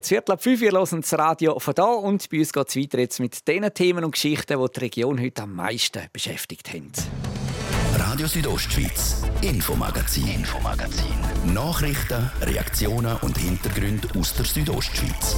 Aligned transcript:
Viertel 0.00 0.32
ab 0.32 0.42
5 0.42 0.62
Uhr 0.62 0.70
hören 0.70 1.00
das 1.00 1.18
Radio 1.18 1.58
von 1.58 1.74
da 1.74 1.84
und 1.92 2.30
bei 2.30 2.38
uns 2.38 2.52
geht 2.52 2.68
es 2.68 2.76
weiter 2.76 2.98
jetzt 3.00 3.18
mit 3.18 3.48
den 3.48 3.74
Themen 3.74 4.04
und 4.04 4.12
Geschichten, 4.12 4.58
die 4.60 4.72
die 4.72 4.80
Region 4.80 5.20
heute 5.20 5.42
am 5.42 5.56
meisten 5.56 6.02
beschäftigt 6.12 6.72
haben. 6.72 6.92
Radio 7.96 8.28
Südostschweiz, 8.28 9.22
Infomagazin, 9.42 10.28
Infomagazin. 10.28 11.52
Nachrichten, 11.52 12.30
Reaktionen 12.42 13.16
und 13.22 13.36
Hintergründe 13.38 14.08
aus 14.16 14.34
der 14.34 14.44
Südostschweiz. 14.44 15.36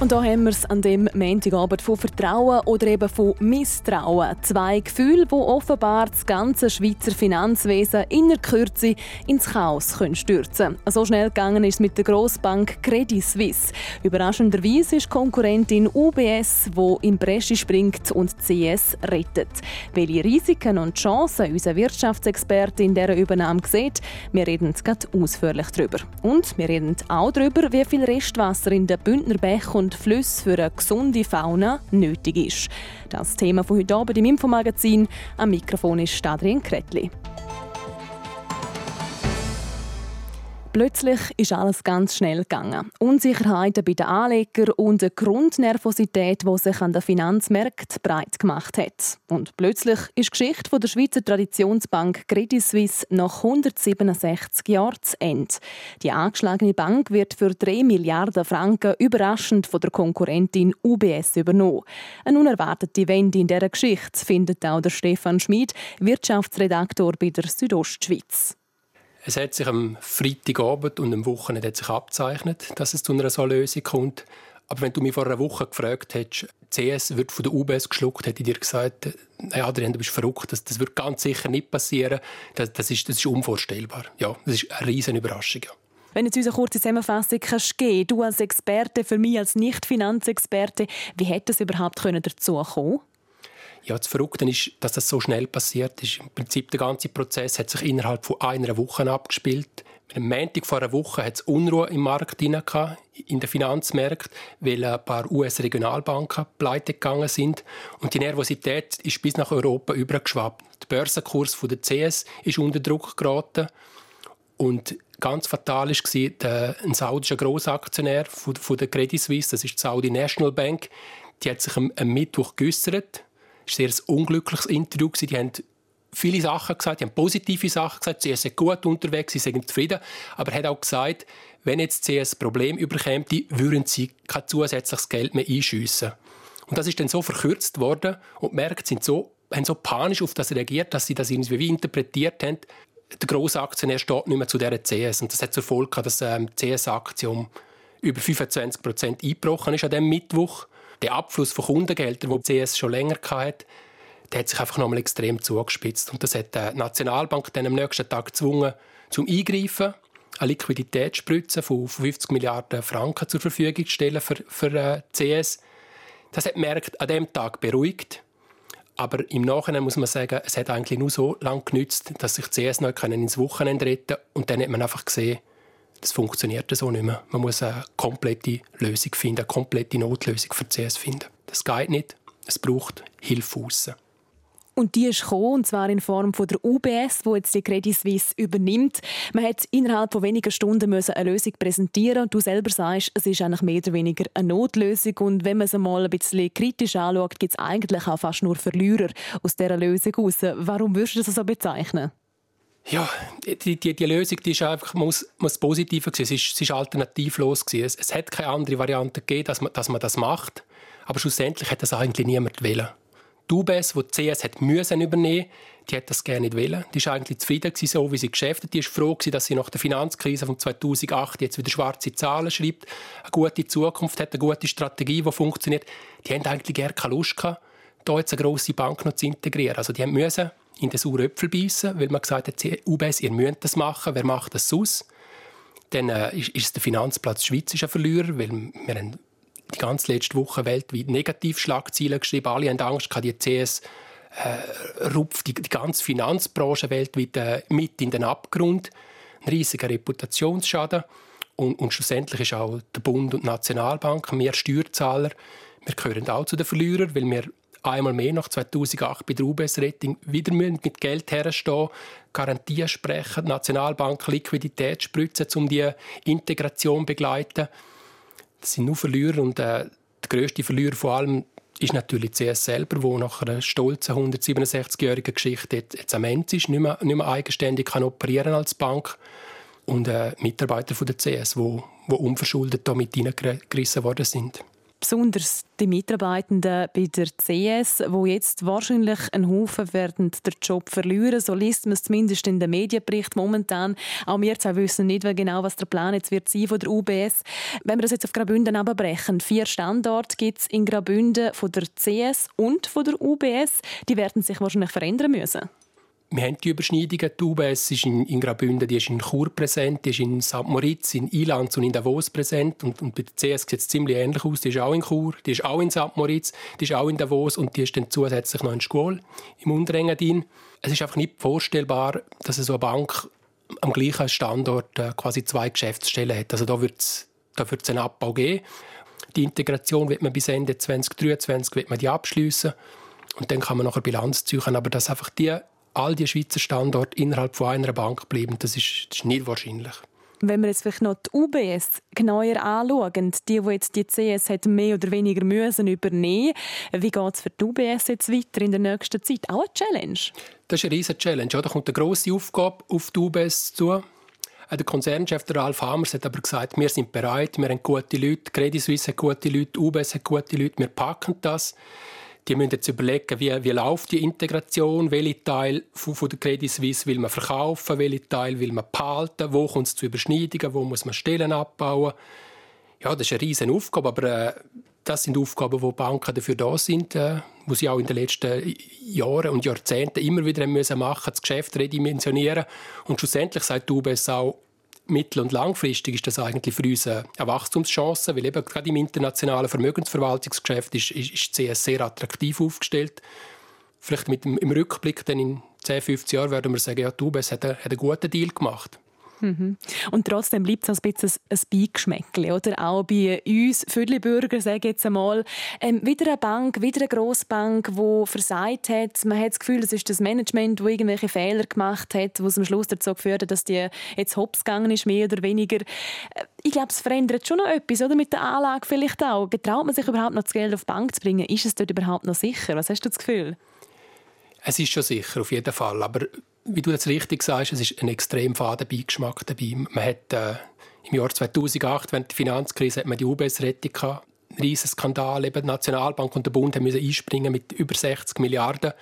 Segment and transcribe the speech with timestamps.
[0.00, 4.36] Und da haben wir es an dem Montagabend von Vertrauen oder eben von Misstrauen.
[4.42, 8.94] Zwei Gefühle, die offenbar das ganze Schweizer Finanzwesen in der Kürze
[9.26, 10.92] ins Chaos können stürzen können.
[10.92, 13.72] So schnell gegangen ist es mit der Grossbank Credit Suisse.
[14.04, 19.48] Überraschenderweise ist Konkurrentin UBS, wo in Bresche springt und CS rettet.
[19.94, 25.98] Welche Risiken und Chancen unser Wirtschaftsexperte in dieser Übernahme sieht, wir reden gerade ausführlich darüber.
[26.22, 30.58] Und wir reden auch darüber, wie viel Restwasser in den Bündner Bächen und Flüsse für
[30.58, 31.24] eine gesunde
[31.92, 32.68] nötig ist.
[33.08, 35.08] Das Thema von heute Abend im Infomagazin.
[35.38, 37.10] Am Mikrofon ist Adrian Kretli.
[40.78, 42.92] Plötzlich ist alles ganz schnell gegangen.
[43.00, 49.18] Unsicherheiten bei den Anlegern und eine Grundnervosität, die sich an den Finanzmärkten breit gemacht hat.
[49.28, 55.56] Und plötzlich ist die Geschichte der Schweizer Traditionsbank Credit Suisse nach 167 Jahren zu Ende.
[56.04, 61.82] Die angeschlagene Bank wird für 3 Milliarden Franken überraschend von der Konkurrentin UBS übernommen.
[62.24, 68.54] Eine unerwartete Wende in dieser Geschichte findet auch der Stefan Schmid, Wirtschaftsredaktor bei der Südostschweiz.
[69.28, 73.28] Es hat sich am Freitagabend und am Wochenende hat sich abzeichnet, dass es zu einer
[73.28, 74.24] solchen Lösung kommt.
[74.68, 78.26] Aber wenn du mich vor einer Woche gefragt hättest, CS wird von der UBS geschluckt,
[78.26, 79.10] hätte ich dir gesagt,
[79.52, 82.20] Adrian, du bist verrückt, das, das wird ganz sicher nicht passieren.
[82.54, 84.06] Das, das, ist, das ist unvorstellbar.
[84.16, 85.60] Ja, das ist eine riesige Überraschung.
[85.62, 85.72] Ja.
[86.14, 90.86] Wenn du uns eine kurze Zusammenfassung kannst geben du als Experte, für mich als Nicht-Finanzexperte,
[91.18, 93.00] wie hätte es überhaupt dazu kommen
[93.84, 96.18] ja, das Verrückte ist, dass das so schnell passiert ist.
[96.18, 99.84] Im Prinzip der ganze Prozess hat sich innerhalb von einer Woche abgespielt.
[100.14, 105.04] Am Montag vor einer Woche hat es Unruhe im Markt in den Finanzmärkten, weil ein
[105.04, 107.62] paar US-Regionalbanken pleite gegangen sind.
[108.00, 110.64] Und die Nervosität ist bis nach Europa übergeschwappt.
[110.82, 113.66] Der Börsenkurs der CS ist unter Druck geraten.
[114.56, 120.10] Und ganz fatal war ein saudischer Grossaktionär von der Credit Suisse, das ist die Saudi
[120.10, 120.88] National Bank,
[121.42, 123.22] die hat sich am Mittwoch geäussert
[123.68, 125.08] war ein sehr unglückliches Interview.
[125.20, 125.52] Die haben
[126.12, 130.00] viele Sachen gesagt, die haben positive Sachen gesagt, sie sind gut unterwegs, sie sind zufrieden,
[130.36, 131.26] aber er hat auch gesagt,
[131.64, 136.12] wenn jetzt sie ein Problem überkäme, würden sie kein zusätzliches Geld mehr einschiessen.
[136.66, 140.22] Und das ist dann so verkürzt worden und die Märkte sind so, haben so panisch
[140.22, 142.58] auf das reagiert, dass sie das irgendwie interpretiert haben,
[143.10, 145.22] der grosse Aktionär steht nicht mehr zu dieser CS.
[145.22, 147.48] Und das hat zur Folge gehabt, dass ähm, die CS-Aktie um
[148.02, 150.66] über 25 Prozent eingebrochen ist an diesem Mittwoch
[151.02, 153.66] der Abfluss von Kundengeldern, wo die CS schon länger hatte,
[154.32, 156.12] der hat sich einfach nochmal extrem zugespitzt.
[156.12, 158.74] Und das hat die Nationalbank dann am nächsten Tag gezwungen,
[159.10, 159.94] zum Eingreifen,
[160.38, 165.60] eine Liquiditätsspritze von 50 Milliarden Franken zur Verfügung zu stellen für, für äh, CS.
[166.32, 168.22] Das hat Märkte an dem Tag beruhigt.
[168.96, 172.50] Aber im Nachhinein muss man sagen, es hat eigentlich nur so lange genützt, dass sich
[172.50, 175.38] CS noch ins Wochenende retten Und dann hat man einfach gesehen,
[176.00, 177.22] das funktioniert so nicht mehr.
[177.30, 181.26] Man muss eine komplette Lösung finden, eine komplette Notlösung für CS finden.
[181.46, 182.16] Das geht nicht.
[182.46, 183.94] Es braucht Hilfe aussen.
[184.78, 187.96] Und die ist gekommen, und zwar in Form von der UBS, wo jetzt die Credit
[187.96, 189.00] Suisse übernimmt.
[189.34, 192.22] Man hat innerhalb von wenigen Stunden müssen eine Lösung präsentieren.
[192.22, 195.14] Und du selber sagst, es ist eigentlich mehr oder weniger eine Notlösung.
[195.18, 198.54] Und wenn man es mal ein bisschen kritisch anschaut, gibt es eigentlich auch fast nur
[198.54, 199.08] Verlierer
[199.42, 200.36] aus dieser Lösung heraus.
[200.42, 202.12] Warum würdest du das so bezeichnen?
[202.90, 203.08] Ja,
[203.44, 206.22] die, die, die Lösung die ist einfach, muss, muss positiver gewesen.
[206.34, 207.84] Es ist, es ist alternativlos gewesen.
[207.84, 210.64] Es, es hat keine andere Variante gegeben, dass man, dass man das macht.
[211.04, 212.88] Aber schlussendlich hat das eigentlich niemand wollen.
[213.50, 215.46] Die UBS, die CS hat müssen übernehmen
[215.90, 216.84] die hat das gerne nicht wollen.
[216.92, 219.54] Die war eigentlich zufrieden, gewesen, so wie sie geschäftet Die war froh, gewesen, dass sie
[219.54, 222.86] nach der Finanzkrise von 2008 jetzt wieder schwarze Zahlen schreibt,
[223.22, 225.86] eine gute Zukunft hat, eine gute Strategie, die funktioniert.
[226.26, 227.62] Die haben eigentlich gerne keine Lust gehabt,
[228.04, 229.76] da jetzt eine grosse Bank noch zu integrieren.
[229.76, 233.32] Also die haben müssen in den sauren Äpfel beißen, weil man gesagt hat, UBS, ihr
[233.32, 235.06] müsst das machen, wer macht das sonst?
[235.90, 239.18] Dann äh, ist, ist der Finanzplatz Schweiz ein Verlierer, weil wir haben
[239.74, 242.48] die ganze letzte Woche weltweit Negativschlagzeilen geschrieben.
[242.48, 243.82] Alle haben Angst, die CS
[244.30, 248.90] äh, rupft die, die ganze Finanzbranche weltweit äh, mit in den Abgrund.
[249.42, 251.04] Ein riesiger Reputationsschaden.
[251.56, 255.30] Und, und schlussendlich ist auch der Bund und die Nationalbank, wir Steuerzahler,
[255.84, 257.44] wir gehören auch zu den Verlierern, weil wir
[257.82, 261.88] einmal mehr nach 2008 bei der UBS-Rettung wieder mit Geld herstehen,
[262.32, 265.90] Garantien sprechen, Nationalbank Liquidität spritzen, um die
[266.24, 267.68] Integration zu begleiten.
[268.60, 269.86] Das sind nur Verlierer und äh,
[270.22, 271.44] der grösste Verlierer vor allem
[271.80, 276.68] ist natürlich die CS selber, wo nach einer stolzen 167-jährigen Geschichte jetzt am Ende ist,
[276.68, 279.16] nicht mehr, nicht mehr eigenständig kann operieren als Bank
[279.86, 284.64] und äh, Mitarbeiter von der CS, wo, wo unverschuldet da mit hineingerissen worden sind
[285.00, 291.40] besonders die Mitarbeitenden bei der CS, wo jetzt wahrscheinlich ein Haufen werden den Job verlieren.
[291.40, 293.96] So liest man es zumindest in den Medienbericht momentan.
[294.26, 297.42] Auch wir zwei wissen nicht genau, was der Plan jetzt wird sein von der UBS.
[297.84, 301.84] Wenn wir das jetzt auf Graubünden abbrechen, vier Standorte gibt es in Graubünden von der
[301.94, 303.80] CS und von der UBS.
[304.08, 305.68] Die werden sich wahrscheinlich verändern müssen
[306.30, 307.30] wir haben die Überschneidungen.
[307.40, 310.64] Die UBS ist in, in Graubünden, die ist in Chur präsent, die ist in St.
[310.64, 312.84] Moritz, in Ilanz und in Davos präsent.
[312.84, 314.60] Und, und bei der CS sieht es ziemlich ähnlich aus.
[314.60, 316.16] Die ist auch in Chur, die ist auch in St.
[316.16, 319.20] Moritz, die ist auch in Davos und die ist dann zusätzlich noch in Schule
[319.60, 320.44] im Unterengadin.
[320.82, 323.28] Es ist einfach nicht vorstellbar, dass so eine Bank
[323.80, 326.52] am gleichen Standort äh, quasi zwei Geschäftsstellen hat.
[326.52, 328.64] Also da wird es da wird's einen Abbau geben.
[329.34, 332.72] Die Integration wird man bis Ende 2023 wird man die abschließen
[333.36, 334.76] und dann kann man nachher Bilanz ziehen.
[334.76, 335.58] Aber dass einfach die
[335.98, 339.94] all die Schweizer Standorte innerhalb von einer Bank bleiben, das ist, das ist nicht wahrscheinlich.
[340.40, 344.66] Wenn wir jetzt vielleicht noch die UBS genauer anschauen, die, die jetzt die CS hat
[344.66, 346.52] mehr oder weniger müssen übernehmen
[346.92, 349.40] wie geht es für die UBS jetzt weiter in der nächsten Zeit?
[349.48, 350.18] Auch eine Challenge?
[350.68, 351.48] Das ist eine riesige Challenge.
[351.52, 354.00] Ja, da kommt eine grosse Aufgabe auf die UBS zu.
[354.70, 358.50] Der Konzernchef der Ralf Hammers hat aber gesagt, wir sind bereit, wir haben gute Leute,
[358.52, 361.74] Credit Suisse hat gute Leute, UBS hat gute Leute, wir packen das
[362.48, 366.70] die müssen jetzt überlegen, wie, wie läuft die Integration, welche Teil von, von der Credit
[366.70, 370.84] Suisse will man verkaufen, welche Teil will man behalten, wo kommt es zu Überschneidungen, wo
[370.84, 372.14] muss man Stellen abbauen.
[373.00, 374.52] Ja, das ist eine riesige Aufgabe, aber äh,
[375.04, 378.74] das sind Aufgaben, wo Banken dafür da sind, äh, wo sie auch in den letzten
[379.04, 382.64] Jahren und Jahrzehnten immer wieder müssen machen, das Geschäft redimensionieren.
[383.04, 384.56] Und schlussendlich sagt UBS auch,
[385.08, 389.68] mittel- und langfristig ist das eigentlich für uns eine Wachstumschance, weil eben gerade im internationalen
[389.68, 393.22] Vermögensverwaltungsgeschäft ist, ist, ist CS sehr attraktiv aufgestellt.
[394.00, 397.24] Vielleicht mit dem, im Rückblick dann in 10, 15 Jahren werden wir sagen, ja, die
[397.24, 398.98] UBS hat, hat einen guten Deal gemacht.
[399.40, 399.76] Mhm.
[400.10, 402.78] Und trotzdem bleibt es ein bisschen ein Beigeschmäckchen, oder?
[402.78, 405.44] Auch bei uns Viertelbürger, sage ich jetzt einmal,
[405.80, 409.24] ähm, wieder eine Bank, wieder eine Grossbank, die versagt hat.
[409.24, 412.64] Man hat das Gefühl, es ist das Management, das irgendwelche Fehler gemacht hat, was am
[412.64, 415.80] Schluss dazu geführt hat, dass die jetzt hops gegangen ist, mehr oder weniger.
[415.80, 418.14] Äh, ich glaube, es verändert schon noch etwas, oder?
[418.14, 419.48] Mit der Anlage vielleicht auch.
[419.48, 421.46] Getraut man sich überhaupt noch das Geld auf die Bank zu bringen?
[421.46, 422.76] Ist es dort überhaupt noch sicher?
[422.76, 423.56] Was hast du das Gefühl?
[424.64, 426.02] Es ist schon sicher, auf jeden Fall.
[426.02, 426.26] Aber
[426.68, 429.74] wie du das richtig sagst, es ist ein extrem fader Beigeschmack dabei.
[429.74, 430.54] Man hat äh,
[431.10, 434.26] im Jahr 2008, während der Finanzkrise, hat man die UBS-Rettung gehabt.
[434.60, 435.44] Riesiger Skandal.
[435.44, 438.92] Eben die Nationalbank und der Bund haben müssen einspringen mit über 60 Milliarden.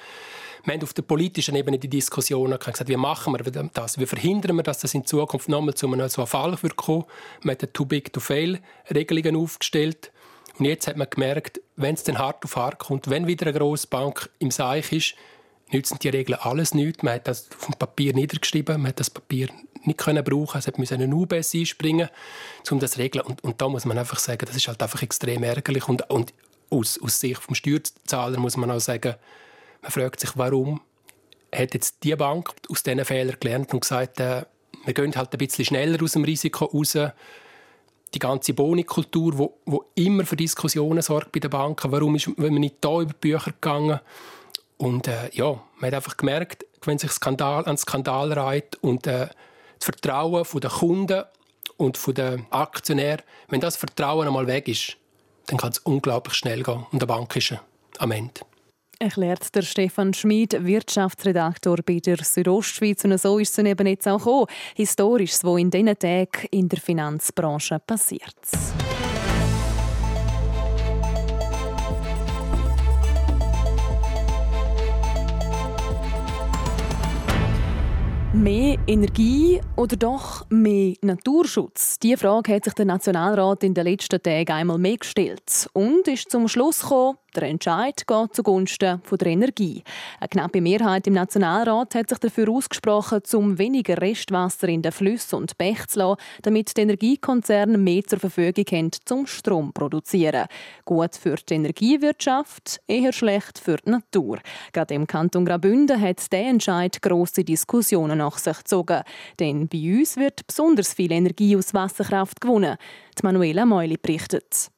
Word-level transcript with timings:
Wir 0.65 0.75
haben 0.75 0.83
auf 0.83 0.95
der 0.95 1.03
politischen 1.03 1.55
Ebene 1.55 1.79
die 1.79 1.89
Diskussionen 1.89 2.59
gesagt, 2.59 2.89
wie 2.89 2.97
machen 2.97 3.33
wir 3.33 3.69
das? 3.73 3.99
Wie 3.99 4.07
verhindern 4.07 4.57
wir, 4.57 4.65
dass 4.65 4.81
das 4.81 4.95
in 4.95 5.05
Zukunft 5.05 5.49
nochmal 5.49 5.75
zu 5.75 5.87
einem 5.87 6.09
so 6.09 6.23
einem 6.23 6.27
Fall 6.27 6.61
wird 6.61 6.77
kommen? 6.77 7.05
Man 7.43 7.57
hat 7.57 7.73
Too 7.73 7.85
Big 7.85 8.13
to 8.13 8.21
Fail 8.21 8.59
Regelungen 8.93 9.37
aufgestellt. 9.37 10.11
Und 10.59 10.65
jetzt 10.65 10.89
hat 10.89 10.97
man 10.97 11.09
gemerkt, 11.09 11.61
wenn 11.77 11.95
es 11.95 12.03
dann 12.03 12.19
hart 12.19 12.45
auf 12.45 12.57
hart 12.57 12.79
kommt, 12.79 13.09
wenn 13.09 13.27
wieder 13.27 13.47
eine 13.47 13.57
grosse 13.57 13.87
Bank 13.87 14.31
im 14.39 14.51
Seich 14.51 14.91
ist, 14.93 15.15
nützen 15.71 15.99
die 15.99 16.09
Regeln 16.09 16.39
alles 16.41 16.75
nichts. 16.75 17.03
Man 17.03 17.15
hat 17.15 17.29
das 17.29 17.49
auf 17.59 17.67
dem 17.67 17.75
Papier 17.75 18.15
niedergeschrieben, 18.15 18.81
man 18.81 18.89
hat 18.91 19.01
das 19.01 19.11
Papier 19.11 19.49
nicht 19.85 19.99
können 19.99 20.25
brauchen, 20.25 20.59
es 20.59 20.77
musste 20.77 20.95
eine 20.97 21.15
UBS 21.15 21.55
einspringen, 21.55 22.09
um 22.71 22.81
das 22.81 22.93
zu 22.93 22.99
regeln. 22.99 23.25
Und, 23.25 23.43
und, 23.45 23.61
da 23.61 23.69
muss 23.69 23.85
man 23.85 23.99
einfach 23.99 24.19
sagen, 24.19 24.45
das 24.47 24.57
ist 24.57 24.69
halt 24.69 24.83
einfach 24.83 25.03
extrem 25.03 25.43
ärgerlich. 25.43 25.89
Und, 25.89 26.09
und 26.11 26.35
aus, 26.71 27.01
aus 27.01 27.21
Sicht 27.21 27.49
des 27.49 27.59
Steuerzahler 27.59 28.39
muss 28.39 28.57
man 28.57 28.71
auch 28.71 28.81
sagen, 28.81 29.15
man 29.83 29.91
fragt 29.91 30.21
sich, 30.21 30.31
warum 30.35 30.81
hat 31.55 31.75
jetzt 31.75 32.03
die 32.03 32.15
Bank 32.17 32.53
aus 32.69 32.83
diesen 32.83 33.05
Fehlern 33.05 33.37
gelernt 33.39 33.73
und 33.73 33.81
gesagt, 33.81 34.21
äh, 34.21 34.45
wir 34.85 34.95
gehen 34.95 35.15
halt 35.15 35.33
ein 35.33 35.39
bisschen 35.39 35.65
schneller 35.65 36.03
aus 36.03 36.13
dem 36.13 36.25
Risiko 36.25 36.67
raus. 36.67 36.99
Die 38.15 38.19
ganze 38.19 38.55
Bonikultur, 38.55 39.37
wo 39.65 39.85
immer 39.95 40.25
für 40.25 40.37
Diskussionen 40.37 41.03
sorgt 41.03 41.33
bei 41.33 41.41
den 41.41 41.51
Banken, 41.51 41.91
warum 41.91 42.15
ist 42.15 42.29
man 42.39 42.55
nicht 42.55 42.77
da 42.81 43.01
über 43.01 43.13
die 43.13 43.19
Bücher 43.21 43.53
gegangen? 43.53 44.01
Und 44.79 45.09
äh, 45.09 45.31
ja, 45.33 45.61
man 45.79 45.89
hat 45.89 45.95
einfach 45.95 46.17
gemerkt, 46.17 46.67
wenn 46.83 46.99
sich 46.99 47.11
Skandal 47.11 47.65
an 47.65 47.77
Skandal 47.77 48.33
reiht 48.33 48.77
und 48.77 49.07
äh, 49.07 49.29
das 49.79 49.85
Vertrauen 49.85 50.45
der 50.61 50.71
Kunden 50.71 51.25
und 51.77 52.17
der 52.17 52.39
Aktionäre, 52.51 53.23
wenn 53.49 53.61
das 53.61 53.77
Vertrauen 53.77 54.27
einmal 54.27 54.47
weg 54.47 54.69
ist, 54.69 54.97
dann 55.47 55.59
kann 55.59 55.71
es 55.71 55.79
unglaublich 55.79 56.35
schnell 56.35 56.63
gehen 56.63 56.87
und 56.91 57.01
der 57.01 57.07
Bank 57.07 57.35
ist 57.37 57.55
am 57.99 58.11
Ende. 58.11 58.41
Erklärt 58.99 59.55
der 59.55 59.63
Stefan 59.63 60.15
Schmid, 60.15 60.65
Wirtschaftsredaktor 60.65 61.79
bei 61.85 61.99
der 61.99 62.17
Südostschweiz. 62.17 63.05
Und 63.05 63.19
so 63.21 63.39
ist 63.39 63.59
es 63.59 63.65
eben 63.65 63.87
jetzt 63.87 64.09
auch 64.09 64.19
gekommen. 64.19 64.47
Historisches, 64.75 65.45
was 65.45 65.61
in 65.61 65.71
diesen 65.71 65.99
Tagen 65.99 66.47
in 66.51 66.69
der 66.69 66.81
Finanzbranche 66.81 67.79
passiert. 67.79 68.35
Mehr 78.37 78.77
Energie 78.87 79.63
oder 79.77 79.97
doch 79.97 80.45
mehr 80.51 80.95
Naturschutz? 81.01 81.99
Diese 81.99 82.19
Frage 82.19 82.55
hat 82.55 82.65
sich 82.65 82.75
der 82.75 82.85
Nationalrat 82.85 83.65
in 83.65 83.73
den 83.73 83.87
letzten 83.87 84.23
Tagen 84.23 84.53
einmal 84.53 84.77
mehr 84.77 84.99
gestellt 84.99 85.71
und 85.73 86.07
ist 86.07 86.31
zum 86.31 86.47
Schluss 86.47 86.83
gekommen, 86.83 87.17
der 87.37 87.45
Entscheid 87.45 88.07
geht 88.07 88.35
zugunsten 88.35 89.03
der 89.11 89.27
Energie. 89.27 89.83
Eine 90.21 90.29
knappe 90.29 90.61
Mehrheit 90.61 91.07
im 91.07 91.15
Nationalrat 91.15 91.95
hat 91.95 92.09
sich 92.09 92.19
dafür 92.19 92.49
ausgesprochen, 92.49 93.21
um 93.35 93.59
weniger 93.59 94.01
Restwasser 94.01 94.69
in 94.69 94.83
den 94.83 94.93
Flüssen 94.93 95.37
und 95.37 95.59
Bächen 95.59 95.89
zu 95.89 95.99
lassen, 95.99 96.21
damit 96.43 96.77
die 96.77 96.81
Energiekonzerne 96.81 97.79
mehr 97.79 98.03
zur 98.05 98.19
Verfügung 98.19 98.65
haben, 98.73 98.91
zum 99.05 99.27
Strom 99.27 99.67
zu 99.67 99.73
produzieren. 99.73 100.47
Gut 100.85 101.17
für 101.17 101.37
die 101.37 101.55
Energiewirtschaft, 101.55 102.81
eher 102.87 103.13
schlecht 103.13 103.59
für 103.59 103.77
die 103.77 103.91
Natur. 103.91 104.39
Gerade 104.73 104.95
im 104.95 105.07
Kanton 105.07 105.45
Graubünden 105.45 106.01
hat 106.01 106.33
der 106.33 106.47
Entscheid 106.47 107.01
grosse 107.03 107.45
Diskussionen 107.45 108.19
nach 108.19 108.39
sich 108.39 108.59
gezogen. 108.59 109.03
Denn 109.39 109.69
bei 109.69 109.99
uns 109.99 110.17
wird 110.17 110.47
besonders 110.47 110.95
viel 110.95 111.13
Energie 111.13 111.57
aus 111.57 111.75
Wasserkraft 111.75 112.41
gewonnen. 112.41 112.77
Die 113.19 113.23
Manuela 113.23 113.67
Meuli 113.67 113.97
berichtet. 113.97 114.71